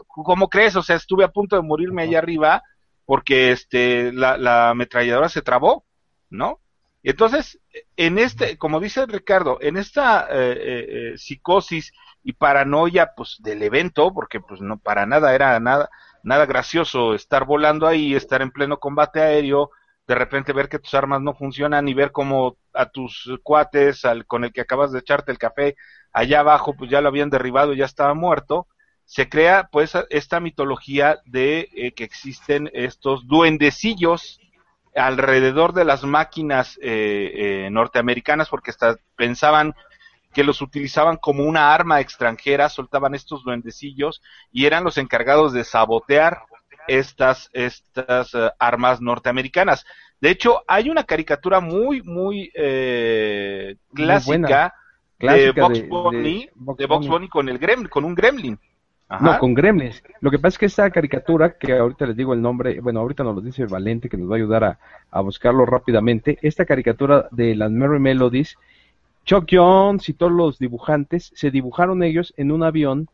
[0.07, 0.77] ¿Cómo crees?
[0.77, 2.63] O sea, estuve a punto de morirme allá arriba
[3.05, 5.85] porque este, la, la ametralladora se trabó,
[6.31, 6.61] ¿no?
[7.03, 7.59] Entonces,
[7.97, 11.93] en este, como dice Ricardo, en esta eh, psicosis
[12.23, 15.91] y paranoia, pues, del evento, porque pues no, para nada era nada,
[16.23, 19.71] nada gracioso estar volando ahí, estar en pleno combate aéreo,
[20.07, 24.27] de repente ver que tus armas no funcionan y ver como a tus cuates al,
[24.27, 25.77] con el que acabas de echarte el café
[26.13, 28.67] allá abajo, pues ya lo habían derribado y ya estaba muerto,
[29.05, 34.41] se crea pues esta mitología de eh, que existen estos duendecillos
[34.95, 39.75] alrededor de las máquinas eh, eh, norteamericanas porque hasta pensaban
[40.33, 45.65] que los utilizaban como una arma extranjera, soltaban estos duendecillos y eran los encargados de
[45.65, 46.39] sabotear
[46.89, 49.85] estas, estas uh, armas norteamericanas.
[50.21, 54.75] De hecho, hay una caricatura muy, muy eh, clásica,
[55.19, 58.59] de Box Bunny, de, Box Bunny con el gremlin, con un gremlin.
[59.21, 60.03] No, con gremlins.
[60.21, 63.23] Lo que pasa es que esta caricatura, que ahorita les digo el nombre, bueno, ahorita
[63.23, 64.79] nos lo dice Valente, que nos va a ayudar a,
[65.11, 66.39] a buscarlo rápidamente.
[66.41, 68.57] Esta caricatura de las Merry Melodies
[69.25, 73.09] Chuck Jones y todos los dibujantes se dibujaron ellos en un avión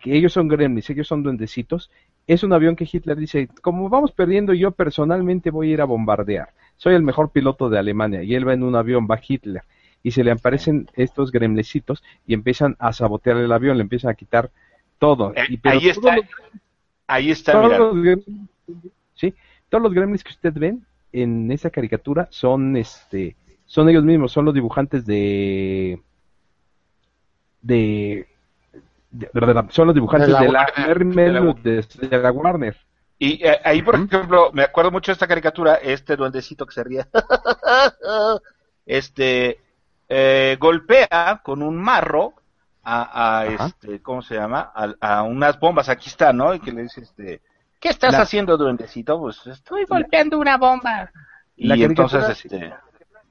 [0.00, 1.90] que ellos son gremlins, ellos son duendecitos,
[2.26, 5.84] es un avión que Hitler dice, como vamos perdiendo, yo personalmente voy a ir a
[5.84, 6.50] bombardear.
[6.76, 9.62] Soy el mejor piloto de Alemania y él va en un avión, va Hitler.
[10.02, 14.14] Y se le aparecen estos gremlecitos y empiezan a sabotear el avión, le empiezan a
[14.14, 14.50] quitar
[14.98, 15.34] todo.
[15.36, 16.16] Eh, Y, pero ahí está,
[17.06, 18.48] ahí está, todos los gremlins,
[19.14, 19.34] sí,
[19.68, 23.36] todos los gremlins que usted ven en esa caricatura son este
[23.70, 26.02] son ellos mismos, son los dibujantes de
[27.62, 28.26] de,
[29.12, 32.76] de- de- son los dibujantes De la de la, Warner, de la Warner.
[33.16, 36.82] Y eh, ahí, por ejemplo, me acuerdo mucho de esta caricatura, este duendecito que se
[36.82, 37.06] ría,
[38.86, 39.60] este,
[40.08, 42.34] eh, golpea con un marro
[42.82, 44.72] a, este, ¿cómo se llama?
[44.74, 46.54] A, a unas bombas, aquí está, ¿no?
[46.54, 47.40] Y que le dice, este,
[47.78, 49.20] ¿qué estás La- haciendo, duendecito?
[49.20, 51.12] Pues estoy golpeando una bomba.
[51.56, 52.72] La Y entonces, este,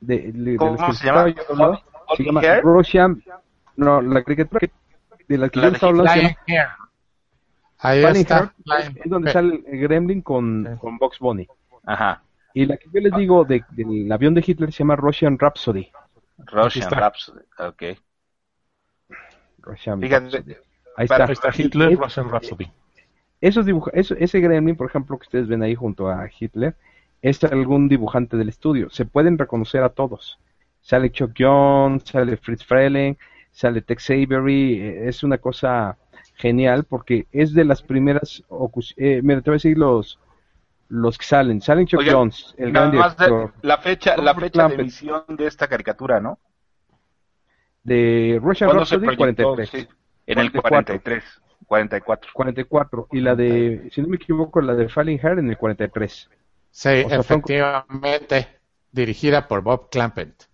[0.01, 1.27] De, de- de ¿cómo las que se llama?
[1.29, 1.81] yo hablando,
[2.15, 2.63] se llama Hair?
[2.63, 3.23] Russian
[3.75, 4.71] no, la caricatura que-
[5.27, 6.67] de la que La yo estaba hablando se llama Hair.
[7.79, 8.37] Ahí está.
[8.39, 10.79] Hair, Flying es donde sale el Gremlin con, Sí.
[10.79, 11.47] con Box Bunny.
[11.85, 12.21] ajá,
[12.53, 15.89] Y la que yo les digo de- del avión de Hitler se llama Russian Rhapsody.
[16.39, 16.89] Russian.
[16.91, 17.83] Rhapsody, ok.
[19.59, 20.55] Russian Fíjate, Rhapsody.
[20.97, 21.49] Ahí para- está.
[21.49, 22.71] Está Hitler, Russian Rhapsody.
[23.41, 26.75] esos dibuja- eso- ese gremlin, por ejemplo, que ustedes ven ahí junto a Hitler,
[27.21, 28.89] es algún dibujante del estudio.
[28.89, 30.39] Se pueden reconocer a todos.
[30.81, 33.17] Sale Chuck Jones, sale Fritz Freleng,
[33.51, 34.79] sale Tex Avery.
[34.81, 35.97] eh, Es una cosa
[36.35, 38.43] genial porque es de las primeras.
[38.97, 40.19] Eh, mira, te voy a decir los,
[40.87, 41.59] los que salen.
[41.61, 46.19] Salen Chuck Jones, el gran director la fecha, la fecha de emisión de esta caricatura,
[46.21, 46.39] ¿no?
[47.83, 49.43] de Russian ¿Cuándo se Rhapsody, proyectó?
[49.55, 49.69] 43.
[49.69, 49.87] Sí,
[50.27, 50.99] en el 44.
[50.99, 51.23] 43,
[51.65, 52.31] 44.
[52.33, 53.07] 44.
[53.11, 56.29] Y la de, si no me equivoco, la de Falling Hair en el 43.
[56.71, 58.47] Sí, O sea, son- efectivamente.
[58.91, 60.47] Dirigida por Bob Clampett.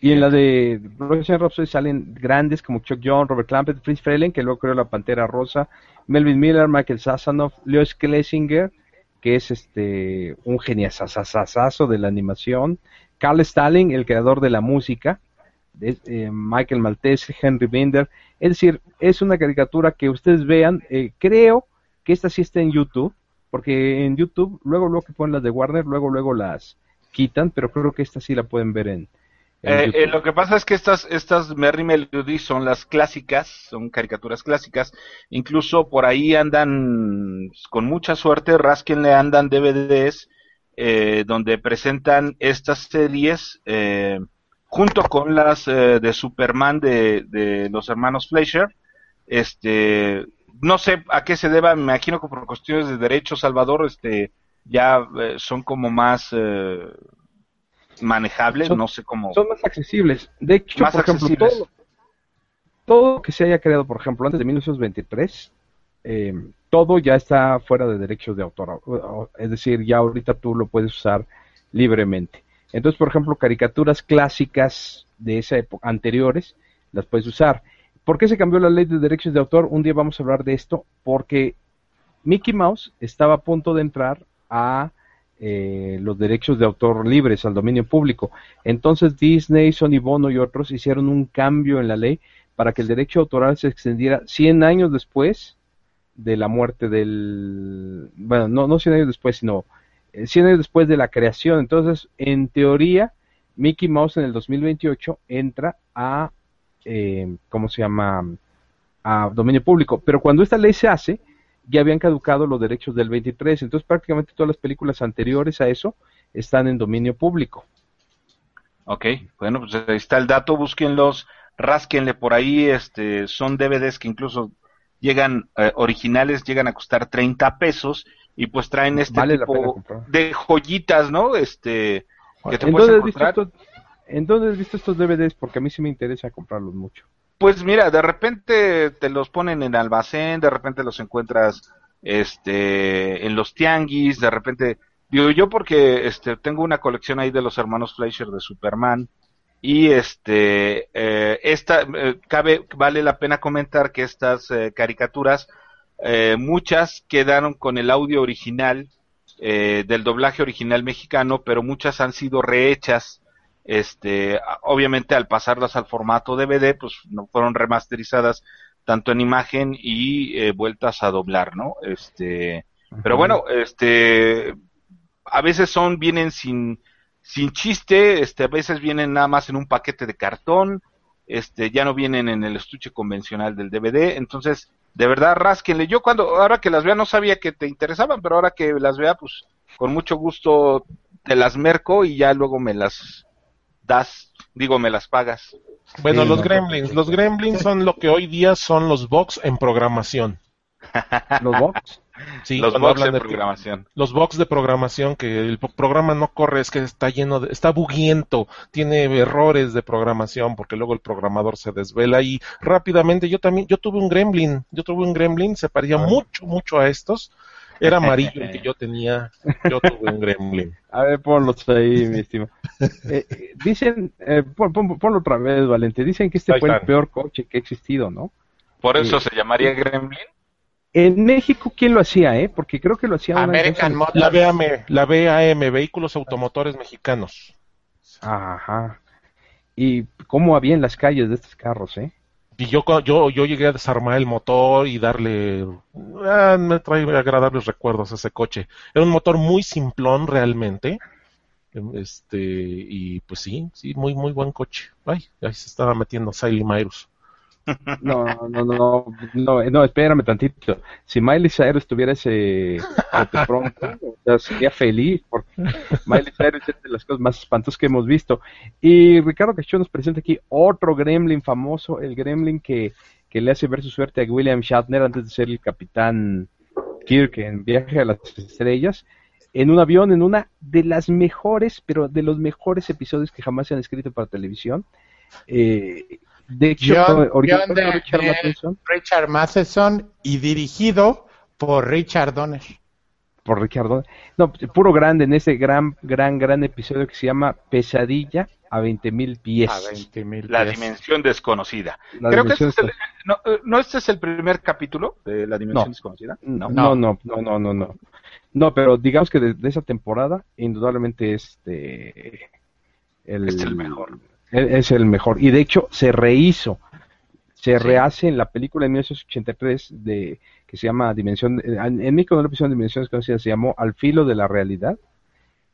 [0.00, 4.32] Y en la de Russian Rhapsody salen grandes como Chuck Jones, Robert Clampett, Fritz Freleng,
[4.32, 5.68] que luego creó la Pantera Rosa,
[6.06, 8.70] Melvin Miller, Michael Sasanoff, Leo Schlesinger,
[9.20, 12.78] que es este un geniazazazazo de la animación,
[13.18, 15.20] Carl Stalin, el creador de la música,
[15.72, 18.08] de- eh, Michael Maltese, Henry Binder,
[18.38, 21.66] es decir, es una caricatura que ustedes vean, eh, creo
[22.04, 23.12] que esta sí está en YouTube,
[23.50, 26.76] porque en YouTube, luego luego que ponen las de Warner, luego luego las
[27.12, 29.08] quitan, pero creo que esta sí la pueden ver en,
[29.62, 33.90] Eh, eh, lo que pasa es que estas, estas Merry Melodies son las clásicas, son
[33.90, 34.92] caricaturas clásicas.
[35.30, 40.28] Incluso por ahí andan, con mucha suerte, rasquenle andan DVDs
[40.80, 44.20] eh, donde presentan estas series eh,
[44.66, 48.68] junto con las eh, de Superman de, de los hermanos Fleischer.
[49.26, 50.24] Este,
[50.60, 54.32] no sé a qué se deba, me imagino que por cuestiones de derechos, Salvador, este,
[54.64, 56.78] ya eh, son como más eh,
[58.00, 59.32] manejables, Son- no sé cómo.
[59.34, 60.30] son más accesibles.
[60.40, 61.68] De hecho, Más por ejemplo, todo,
[62.84, 65.52] todo lo que se haya creado, por ejemplo, antes de 1923,
[66.04, 66.34] eh,
[66.70, 68.80] todo ya está fuera de derechos de autor.
[69.38, 71.26] Es decir, ya ahorita tú lo puedes usar
[71.72, 72.44] libremente.
[72.72, 76.54] Entonces, por ejemplo, caricaturas clásicas de esa época, anteriores,
[76.92, 77.62] las puedes usar.
[78.08, 79.68] ¿Por qué se cambió la ley de derechos de autor?
[79.70, 81.56] Un día vamos a hablar de esto, porque
[82.24, 84.92] Mickey Mouse estaba a punto de entrar a
[85.38, 88.30] eh, los derechos de autor libres al dominio público.
[88.64, 92.18] Entonces Disney, Sony Bono y otros hicieron un cambio en la ley
[92.56, 95.58] para que el derecho autoral se extendiera 100 años después
[96.14, 98.08] de la muerte del...
[98.16, 99.66] Bueno, no, no 100 años después, sino
[100.14, 101.58] eh, 100 años después de la creación.
[101.58, 103.12] Entonces, en teoría,
[103.54, 106.30] Mickey Mouse en el 2028 entra a,
[106.88, 108.24] eh, ¿cómo se llama?
[109.04, 110.00] A dominio público.
[110.00, 111.20] Pero cuando esta ley se hace,
[111.68, 113.62] ya habían caducado los derechos del 23.
[113.62, 115.94] Entonces, prácticamente todas las películas anteriores a eso
[116.32, 117.64] están en dominio público.
[118.84, 119.04] Ok,
[119.38, 121.26] bueno, pues ahí está el dato, búsquenlos,
[121.58, 124.50] rásquenle por ahí, este, son DVDs que incluso
[124.98, 130.32] llegan, eh, originales, llegan a costar 30 pesos y pues traen este Vale tipo de
[130.32, 131.36] joyitas, ¿no?
[131.36, 132.06] Este,
[132.48, 133.48] que te ¿En puedes visto encontrar.
[134.08, 135.34] ¿En dónde has visto estos DVDs?
[135.34, 137.06] Porque a mí sí me interesa comprarlos mucho.
[137.38, 141.72] Pues mira, de repente te los ponen en almacén, de repente los encuentras
[142.02, 144.78] este en los tianguis, de repente
[145.08, 149.08] digo yo porque este tengo una colección ahí de los hermanos Fleischer de Superman
[149.60, 155.48] y este eh, esta eh, cabe vale la pena comentar que estas eh, caricaturas
[155.98, 158.88] eh, muchas quedaron con el audio original
[159.40, 163.22] eh, del doblaje original mexicano, pero muchas han sido rehechas
[163.68, 168.42] este obviamente al pasarlas al formato DVD pues no fueron remasterizadas
[168.84, 172.64] tanto en imagen y eh, vueltas a doblar no este
[173.02, 174.54] pero bueno este
[175.26, 176.80] a veces son vienen sin
[177.20, 180.82] sin chiste este a veces vienen nada más en un paquete de cartón
[181.26, 185.86] este ya no vienen en el estuche convencional del DVD entonces de verdad, rásquenle.
[185.86, 188.98] Yo cuando, ahora que las vea, no sabía que te interesaban, pero ahora que las
[188.98, 189.44] vea, pues
[189.76, 190.86] con mucho gusto
[191.22, 193.27] te las merco y ya luego me las
[193.88, 195.56] das, digo, me las pagas.
[196.02, 196.94] Bueno, Sí, los no, gremlins.
[196.94, 200.38] Los gremlins son lo que hoy día son los box en programación.
[201.42, 202.00] Los box.
[202.44, 203.88] Sí, Los box de de- programación.
[203.94, 207.70] los bugs de programación que el programa no corre es que está lleno de está
[207.72, 213.66] buguiento tiene errores de programación porque luego el programador se desvela y rápidamente yo también
[213.68, 217.30] yo tuve un gremlin yo tuve un gremlin se parecía mucho mucho a estos
[217.80, 219.30] era amarillo el que yo tenía
[219.68, 222.50] yo tuve un gremlin A ver, ponlos ahí, mi estimado.
[222.80, 226.02] Eh, eh, dicen, eh, pon- pon- ponlo otra vez, Valente.
[226.04, 228.32] Dicen que este Ahí fue el peor coche que ha existido, ¿no?
[228.80, 230.18] Por eso se llamaría Gremlin.
[230.94, 232.48] En México, ¿quién lo hacía, eh?
[232.48, 234.58] Porque creo que lo hacía American empresa- la Motors.
[234.58, 237.54] BAM la BAM Vehículos Automotores Mexicanos
[238.22, 239.00] Ajá.
[239.76, 242.12] Y cómo había en las calles de estos carros, ¿eh?
[242.58, 245.66] Y yo yo yo llegué a desarmar el motor y darle
[246.24, 248.68] ah, me trae agradables recuerdos ese coche.
[248.94, 250.98] Era un motor muy simplón realmente
[251.94, 254.90] este y pues sí sí muy muy buen coche.
[255.06, 257.08] Ay ahí se estaba metiendo Siley Myrus
[258.00, 260.78] No, no, no, no, no, espérame tantito.
[261.04, 262.78] Si Miley Cyrus tuviera ese
[263.46, 265.50] pronto, o sea, sería feliz, porque
[266.06, 268.40] Miley Cyrus es de las cosas más espantosas que hemos visto.
[268.80, 272.92] Y Ricardo Cachón nos presenta aquí otro gremlin famoso, el gremlin que,
[273.28, 276.48] que le hace ver su suerte a William Shatner antes de ser el capitán
[277.06, 279.04] Kirk en Viaje a las Estrellas,
[279.52, 283.66] en un avión, en una de las mejores, pero de los mejores episodios que jamás
[283.66, 284.84] se han escrito para televisión.
[285.46, 287.84] Eh, de hecho, de- por Richard de-
[288.32, 291.26] Matheson, Richard Matheson y dirigido
[291.56, 292.62] por Richard Donner.
[293.44, 294.04] por Ricardo.
[294.36, 299.38] No, puro grande en ese gran, gran, gran episodio que se llama Pesadilla a 20.000
[299.40, 299.70] pies.
[299.70, 300.74] A 20 mil La pies.
[300.78, 301.98] dimensión desconocida.
[302.20, 302.92] La Creo que dimensión este es el,
[303.24, 305.88] no, eh, no, este es el primer capítulo de la dimensión No.
[305.88, 306.38] desconocida.
[306.42, 307.94] No, no, no, no, no, no, no.
[308.52, 312.50] No, pero digamos que de, de esa temporada, indudablemente este
[313.24, 314.18] el, Es el mejor.
[314.50, 315.42] Es, el mejor.
[315.42, 316.78] Y de hecho, se rehizo.
[317.54, 317.84] Se Sí.
[317.84, 321.60] rehace en la película de 1983 de, que se llama Dimensión.
[321.64, 324.96] En, en México no le pusieron Dimensión Desconocida, se llamó Al filo de la realidad.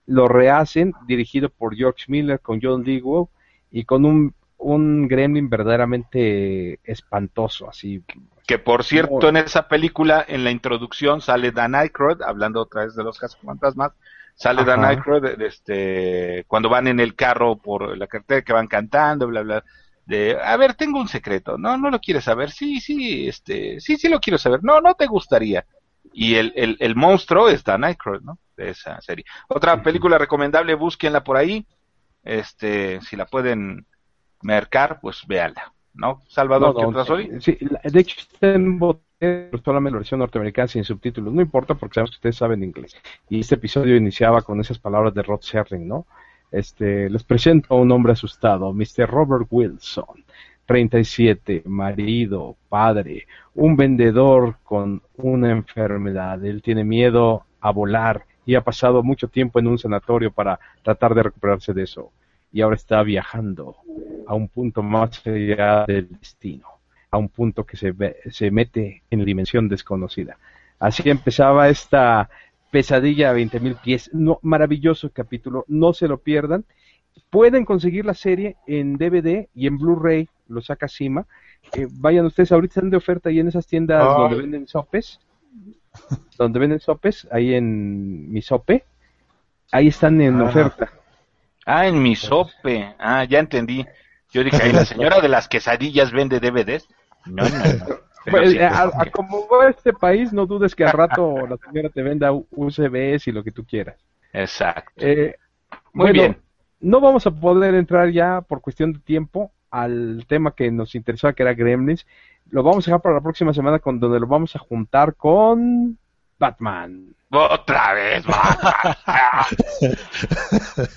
[0.06, 3.28] Lo rehacen, dirigido por George Miller con John Lithgow
[3.70, 8.02] y con un, un gremlin verdaderamente espantoso, así.
[8.46, 12.94] Que por cierto, en esa película, en la introducción, sale Dan Aykroyd, hablando otra vez
[12.94, 13.92] de los fantasmas,
[14.34, 14.90] sale Dan Ajá.
[14.90, 19.64] Aykroyd este, cuando van en el carro por la carretera que van cantando, bla, bla,
[20.06, 23.96] de, a ver, tengo un secreto, no, no lo quieres saber, sí, sí, este, sí,
[23.96, 25.64] sí lo quiero saber, no, no te gustaría.
[26.12, 28.38] Y el, el, el monstruo es Dan Aykroyd, ¿no?
[28.56, 29.24] De esa serie.
[29.48, 31.66] Otra película recomendable, búsquenla por ahí,
[32.22, 33.86] este, si la pueden
[34.42, 36.22] mercar, pues véanla, ¿no?
[36.28, 37.32] Salvador, No, ¿qué no, hoy?
[37.40, 38.78] sí, de hecho está en
[39.64, 41.32] solamente la versión norteamericana sin subtítulos.
[41.32, 42.96] No importa porque sabemos que ustedes saben inglés.
[43.28, 46.06] Y este episodio iniciaba con esas palabras de Rod Serling, ¿no?
[46.50, 49.08] Este, les presento a un hombre asustado, Mr.
[49.08, 50.24] Robert Wilson,
[50.66, 56.44] 37, marido, padre, un vendedor con una enfermedad.
[56.44, 61.14] Él tiene miedo a volar y ha pasado mucho tiempo en un sanatorio para tratar
[61.14, 62.12] de recuperarse de eso.
[62.54, 63.76] Y ahora está viajando
[64.28, 66.68] a un punto más allá del destino,
[67.10, 70.38] a un punto que se, ve- se mete en la dimensión desconocida.
[70.78, 72.30] Así empezaba esta
[72.70, 74.10] pesadilla a 20.000 pies.
[74.14, 76.64] No, maravilloso capítulo, no se lo pierdan.
[77.28, 81.26] Pueden conseguir la serie en DVD y en Blu-ray, lo saca Cima.
[81.76, 84.14] Eh, vayan ustedes, ahorita están de oferta ahí en esas tiendas Ay.
[84.22, 85.18] donde venden sopes,
[86.38, 88.84] donde venden sopes, ahí en mi sope,
[89.72, 90.44] ahí están en Ah.
[90.44, 90.90] oferta.
[91.66, 92.94] Ah, en mi sope.
[92.98, 93.86] Ah, ya entendí.
[94.30, 96.88] Yo dije, "Ay, la señora de las quesadillas vende DVDs.
[97.26, 98.04] No, no, no.
[98.30, 101.90] Pues, sí, a, a como va este país, no dudes que al rato la señora
[101.90, 103.96] te venda UCBs y lo que tú quieras.
[104.32, 104.92] Exacto.
[104.96, 105.36] Eh,
[105.92, 106.38] Muy bueno, bien.
[106.80, 111.32] No vamos a poder entrar ya por cuestión de tiempo al tema que nos interesaba,
[111.34, 112.06] que era Gremlins.
[112.50, 115.98] Lo vamos a dejar para la próxima semana, con donde lo vamos a juntar con
[116.38, 117.14] Batman.
[117.30, 119.44] Otra vez, Batman.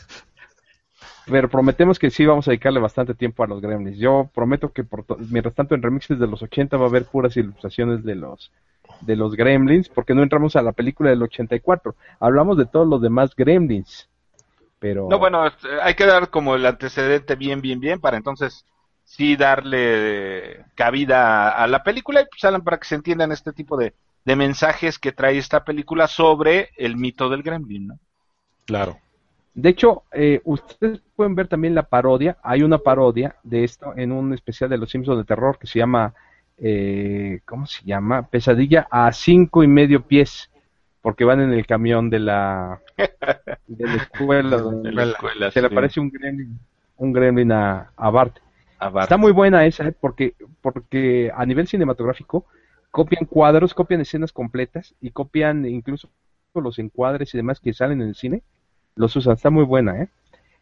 [1.29, 3.97] Pero prometemos que sí vamos a dedicarle bastante tiempo a los Gremlins.
[3.97, 7.35] Yo prometo que por mientras tanto en remixes de los 80 va a haber puras
[7.35, 8.51] ilustraciones de los
[9.01, 11.95] de los Gremlins, porque no entramos a la película del 84.
[12.19, 14.09] Hablamos de todos los demás Gremlins.
[14.79, 18.65] Pero No, bueno, este, hay que dar como el antecedente bien, bien, bien, para entonces
[19.03, 23.77] sí darle cabida a la película y pues Alan, para que se entiendan este tipo
[23.77, 23.93] de,
[24.23, 27.99] de mensajes que trae esta película sobre el mito del gremlin, ¿no?
[28.65, 28.97] claro
[29.57, 32.37] De hecho, eh, ustedes pueden ver también la parodia.
[32.43, 35.79] Hay una parodia de esto en un especial de Los Simpsons de terror que se
[35.79, 36.13] llama
[36.59, 38.27] eh, ¿cómo se llama?
[38.27, 40.51] Pesadilla a cinco y medio pies,
[41.01, 42.81] porque van en el camión de la,
[43.67, 46.59] de la escuela, donde De la escuela, se le aparece un gremlin,
[46.97, 48.37] un gremlin a, a Bart.
[48.77, 49.05] A Bart.
[49.05, 49.95] Está muy buena esa, ¿eh?
[49.99, 52.45] porque, porque a nivel cinematográfico
[52.91, 56.09] copian cuadros, copian escenas completas y copian incluso
[56.53, 58.41] los encuadres y demás que salen en el cine,
[58.97, 59.33] los usan.
[59.33, 60.09] Está muy buena, ¿eh?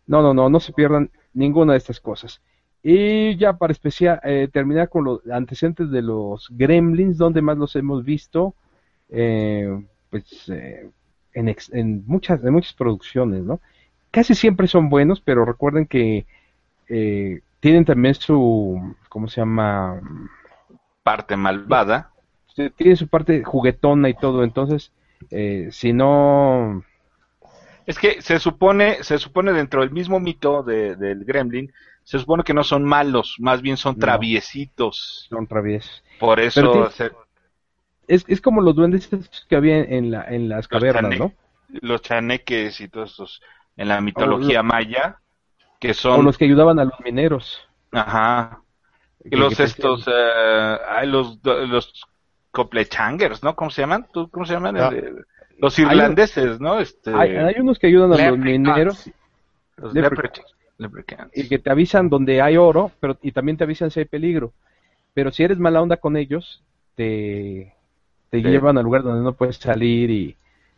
[0.08, 2.42] No, no, no, no se pierdan ninguna de estas cosas.
[2.84, 7.76] Y ya para especial, eh, terminar con los antecedentes de los Gremlins, donde más los
[7.76, 8.54] hemos visto,
[9.10, 10.90] eh, pues eh,
[11.34, 13.60] en, ex- en muchas, en muchas producciones, ¿no?
[14.12, 16.28] Casi siempre son buenos, pero recuerden que
[16.88, 20.00] eh, tienen también su, ¿cómo se llama?
[21.04, 22.12] Parte malvada.
[22.78, 24.92] Tiene su parte juguetona y todo, entonces,
[25.32, 26.84] eh, si no,
[27.86, 31.72] Es que se supone, se supone dentro del mismo mito de- del Gremlin,
[32.04, 34.00] se supone que no son malos, más bien son No.
[34.00, 35.28] traviesitos.
[35.30, 36.04] son traviesos.
[36.20, 37.12] Por eso se-
[38.08, 39.10] Es, es como los duendes
[39.50, 41.34] que había en, la, en las Los cavernas, chane- ¿no?
[41.82, 43.42] los chaneques y todos estos
[43.78, 45.18] en la mitología maya,
[45.80, 47.60] que O son, los que ayudaban a los mineros.
[47.92, 48.62] ajá,
[49.28, 52.04] que- los que estos, eh, los, los
[52.52, 53.56] coplechangers, ¿no?
[53.56, 54.08] ¿Cómo se llaman?
[54.14, 54.78] ¿Tú- ¿Cómo se llaman?
[54.78, 54.92] Ah.
[55.58, 56.80] Los irlandeses, ¿no?
[56.80, 59.10] Este, Hay, hay unos que ayudan a los mineros
[59.78, 60.56] los leprechauns.
[61.34, 64.54] y que te avisan donde hay oro, pero y también te avisan si hay peligro.
[65.14, 66.64] Pero si eres mala onda con ellos,
[66.96, 67.74] te,
[68.30, 70.36] te llevan al lugar donde no puedes salir y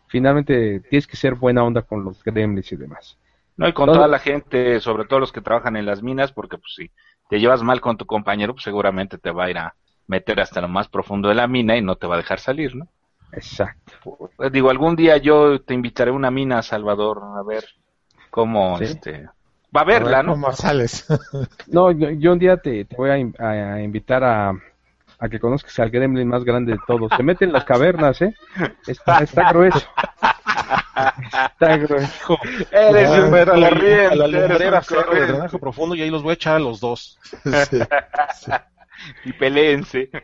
[0.08, 3.18] finalmente tienes que ser buena onda con los gremlins y demás.
[3.56, 6.58] No, y con toda la gente, sobre todo los que trabajan en las minas, porque
[6.58, 6.92] pues si
[7.30, 9.76] te llevas mal con tu compañero, pues seguramente te va a ir a
[10.06, 12.76] meter hasta lo más profundo de la mina y no te va a dejar salir,
[12.76, 12.88] ¿no?
[13.32, 13.94] Exacto.
[14.36, 17.66] Pues, digo, algún día yo te invitaré a una mina, Salvador, a ver
[18.30, 18.86] cómo, ¿Sí?
[18.86, 19.28] este,
[19.76, 20.32] va a verla, A ver ¿no?
[20.34, 21.06] ¿Cómo sales?
[21.68, 24.54] No, yo, yo un día te, te voy a, in- a invitar a,
[25.20, 27.12] a que conozcas al gremlin más grande de todos.
[27.16, 28.34] Se mete en las cavernas, ¿eh?
[28.88, 29.86] Está, está grueso.
[31.52, 32.38] Está grueso.
[32.72, 34.82] Eres a un a la, a lumbrera
[35.60, 37.20] profundo y ahí los voy a echar a los dos.
[37.70, 37.80] Sí.
[39.26, 40.10] Y peleense.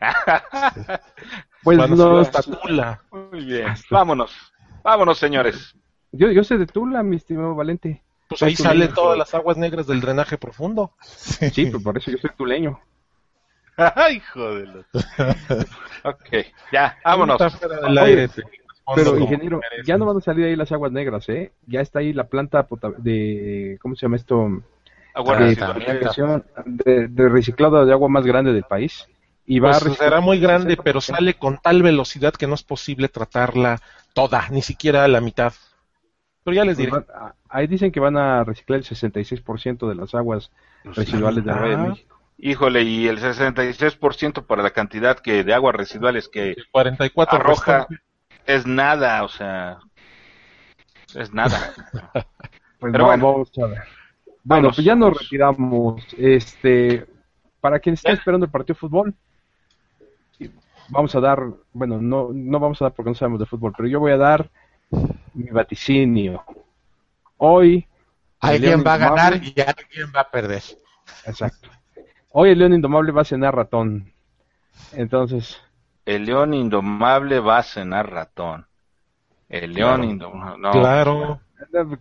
[1.64, 3.02] Pues hasta Tula.
[3.10, 4.36] Muy bien, vámonos,
[4.84, 5.74] vámonos, señores.
[6.12, 8.04] yo, yo sé de Tula, mi estimado Valente.
[8.28, 10.92] Pues ahí salen todas las aguas negras del drenaje profundo.
[11.02, 12.82] Sí, pues por eso yo soy tuleño.
[13.78, 14.86] Ay, joder.
[16.04, 17.40] ok, ya, vámonos.
[17.60, 18.30] Del aire,
[18.96, 21.52] Pero ingeniero, ya no van a salir ahí las aguas negras, ¿eh?
[21.66, 22.68] Ya está ahí la planta
[22.98, 24.62] de, ¿cómo se llama esto?
[25.14, 26.44] Agua de, residual.
[26.66, 29.08] de, de reciclado de agua más grande del país.
[29.46, 32.56] Y va a Pues reciclar- será muy grande, pero sale con tal velocidad que no
[32.56, 33.80] es posible tratarla
[34.14, 35.54] toda, ni siquiera a la mitad.
[36.44, 36.92] Pero ya les diré.
[36.92, 40.52] Pues van- a- ahí dicen que van a reciclar el 66% de las aguas
[40.84, 41.52] residuales de.
[41.52, 42.20] Valle de México.
[42.38, 47.78] Híjole, y el 66% para la cantidad que de aguas residuales que El 44 arroja
[47.88, 48.04] restante.
[48.48, 49.78] es nada, o sea,
[51.16, 51.74] es nada.
[52.80, 53.32] Pues Pero bueno.
[53.32, 53.84] vamos a ver.
[54.44, 56.04] Bueno, Vamos, pues ya nos retiramos.
[56.18, 57.06] Este,
[57.62, 58.16] para quien está Ya.
[58.16, 59.14] esperando el partido de fútbol,
[60.90, 61.42] vamos a dar,
[61.72, 64.18] bueno, no, no vamos a dar porque no sabemos de fútbol, pero yo voy a
[64.18, 64.50] dar
[65.34, 66.44] mi vaticinio.
[67.38, 67.88] Hoy,
[68.42, 70.62] el Alguien León va a ganar Indomable- y alguien va a perder.
[71.26, 71.70] Exacto.
[72.32, 74.12] Hoy el León Indomable va a cenar ratón.
[74.92, 75.62] Entonces,
[76.06, 78.66] El león indomable va a cenar ratón.
[79.48, 80.04] El león Claro.
[80.04, 80.62] indomable.
[80.62, 80.72] No.
[80.72, 81.40] Claro.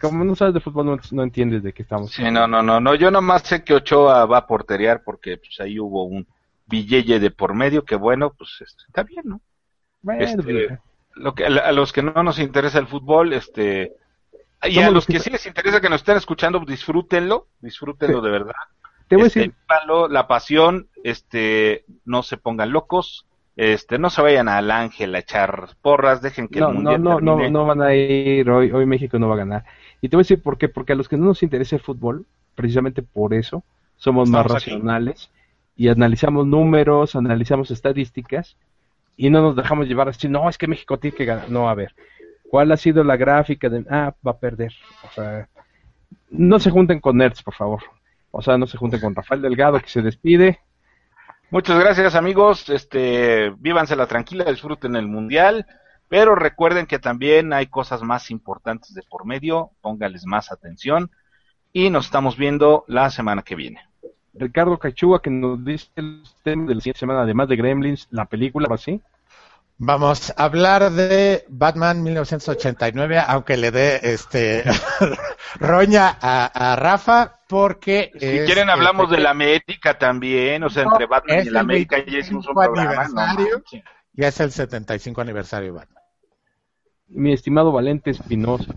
[0.01, 2.11] Como no sabes de fútbol, no, no entiendes de qué estamos.
[2.13, 2.95] Sí, no, no, no, no.
[2.95, 6.27] Yo nomás sé que Ochoa va a porterear porque pues ahí hubo un
[6.67, 9.41] billete de por medio que bueno, pues este, está bien, ¿no?
[10.01, 10.79] Bueno, Este, pues,
[11.15, 13.93] Lo que, a los que no nos interesa el fútbol, este,
[14.65, 18.25] y a los que- sí les interesa que nos estén escuchando, disfrútenlo, disfrútenlo Sí.
[18.25, 18.55] de verdad.
[19.09, 23.27] te voy a Este, decir, vívanlo, la pasión, este, no se pongan locos,
[23.57, 27.03] este, no se vayan al ángel a echar porras, dejen que no, el no, mundial
[27.03, 27.51] no, no, termine.
[27.51, 29.65] no van a ir hoy, hoy México no va a ganar.
[30.01, 31.83] Y te voy a decir por qué, porque a los que no nos interesa el
[31.83, 33.63] fútbol, precisamente por eso,
[33.97, 34.55] somos más aquí.
[34.55, 35.31] racionales
[35.77, 38.57] y analizamos números, analizamos estadísticas
[39.17, 41.51] y no nos dejamos llevar así, no, es que México tiene que ganar.
[41.51, 41.95] No, a ver,
[42.51, 44.73] ¿cuál ha sido la gráfica de, ah, va a perder?
[45.05, 45.49] O sea,
[46.31, 47.83] no se junten con nerds, por favor.
[48.31, 50.61] O sea, no se junten con Rafael Delgado, que se despide.
[51.53, 55.67] Muchas gracias amigos, este, vívansela tranquila, disfruten el mundial,
[56.09, 61.11] pero recuerden que también hay cosas más importantes de por medio, póngales más atención
[61.71, 63.83] y nos estamos viendo la semana que viene.
[64.33, 68.25] Ricardo Cachúa, que nos dice el tema de la siguiente semana, además de Gremlins, la
[68.25, 69.03] película, así.
[69.85, 74.63] Vamos a hablar de Batman 1989, aunque le dé este
[75.59, 81.45] roña a, Rafa, porque si quieren hablamos de la América también, o sea, entre Batman
[81.45, 83.37] y la América ya hicimos un programa,
[84.13, 86.05] ya es el 75 aniversario Batman.
[87.09, 88.73] Mi estimado Valente Espinosa.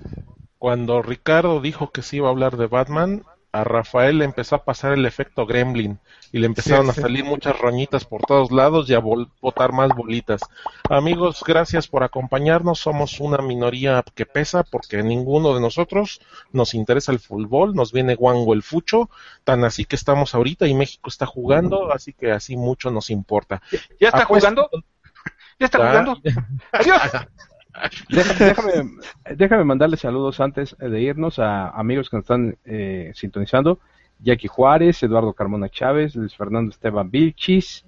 [0.57, 3.23] Cuando Ricardo dijo que se iba a hablar de Batman,
[3.55, 5.97] a Rafael le empezó a pasar el efecto gremlin
[6.33, 10.41] y le empezaron a salir muchas roñitas por todos lados y a botar más bolitas.
[10.89, 12.79] Amigos, gracias por acompañarnos.
[12.79, 16.19] Somos una minoría que pesa porque ninguno de nosotros
[16.51, 19.09] nos interesa el fútbol, nos viene guango el fucho,
[19.45, 23.61] tan así que estamos ahorita y México está jugando, así que así mucho nos importa.
[24.01, 24.69] ¿Ya está jugando?
[25.57, 26.21] ¿Ya está jugando?
[26.73, 27.01] Adiós.
[28.09, 28.91] Déjame,
[29.35, 33.79] déjame, mandarle saludos antes de irnos a amigos que nos están eh, sintonizando.
[34.19, 37.85] Jackie Juárez, Eduardo Carmona Chávez, Luis Fernando Esteban Vilchis,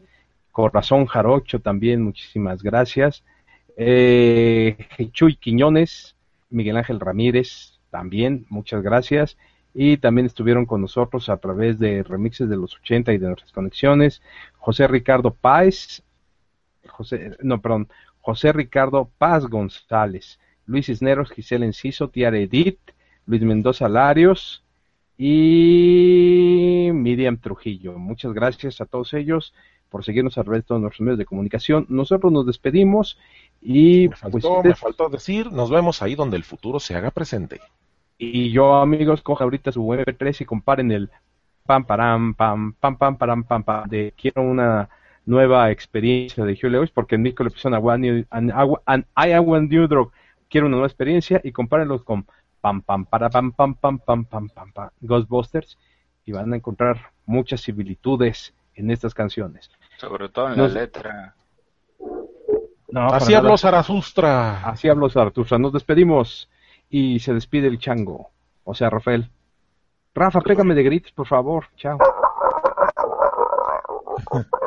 [0.52, 3.24] Corazón Jarocho también, muchísimas gracias.
[3.78, 4.76] Eh,
[5.12, 6.16] Chuy Quiñones,
[6.50, 9.38] Miguel Ángel Ramírez también, muchas gracias.
[9.74, 13.52] Y también estuvieron con nosotros a través de remixes de los 80 y de nuestras
[13.52, 14.24] conexiones.
[14.58, 16.02] José Ricardo Páez,
[16.88, 17.88] José, no, perdón,
[18.28, 22.92] José Ricardo Paz González, Luis Cisneros, Gisela Enciso, Tiara Edith,
[23.26, 24.66] Luis Mendoza Larios
[25.18, 27.98] y Miriam Trujillo.
[27.98, 29.54] Muchas gracias a todos ellos
[29.88, 31.86] por seguirnos a través de todos nuestros medios de comunicación.
[31.88, 33.18] Nosotros nos despedimos
[33.62, 37.12] y me faltó, pues, me faltó decir, nos vemos ahí donde el futuro se haga
[37.12, 37.62] presente.
[38.18, 41.10] Y yo, amigos, coja ahorita su MP3 y comparen el
[41.66, 44.90] pam param pam pam pam param pam pam de quiero una
[45.28, 49.88] nueva experiencia de Hugh Lewis, porque Nico le puso a One and I Want New
[49.88, 50.12] Drug,
[50.50, 52.26] quiero una nueva experiencia y compárenlos con
[52.62, 55.78] pam pam para pam pam pam pam pam pam pam Ghostbusters
[56.26, 59.70] y van a encontrar muchas similitudes en estas canciones.
[59.98, 61.36] Sobre todo en la letra.
[62.90, 64.64] No, Así habló Zaratustra.
[64.64, 65.58] Así habló Zaratustra.
[65.58, 66.50] Nos despedimos
[66.90, 68.30] y se despide el chango.
[68.64, 69.30] O sea, Rafael.
[70.16, 71.66] Rafa, pégame de gritos, por favor.
[71.76, 71.98] Chao.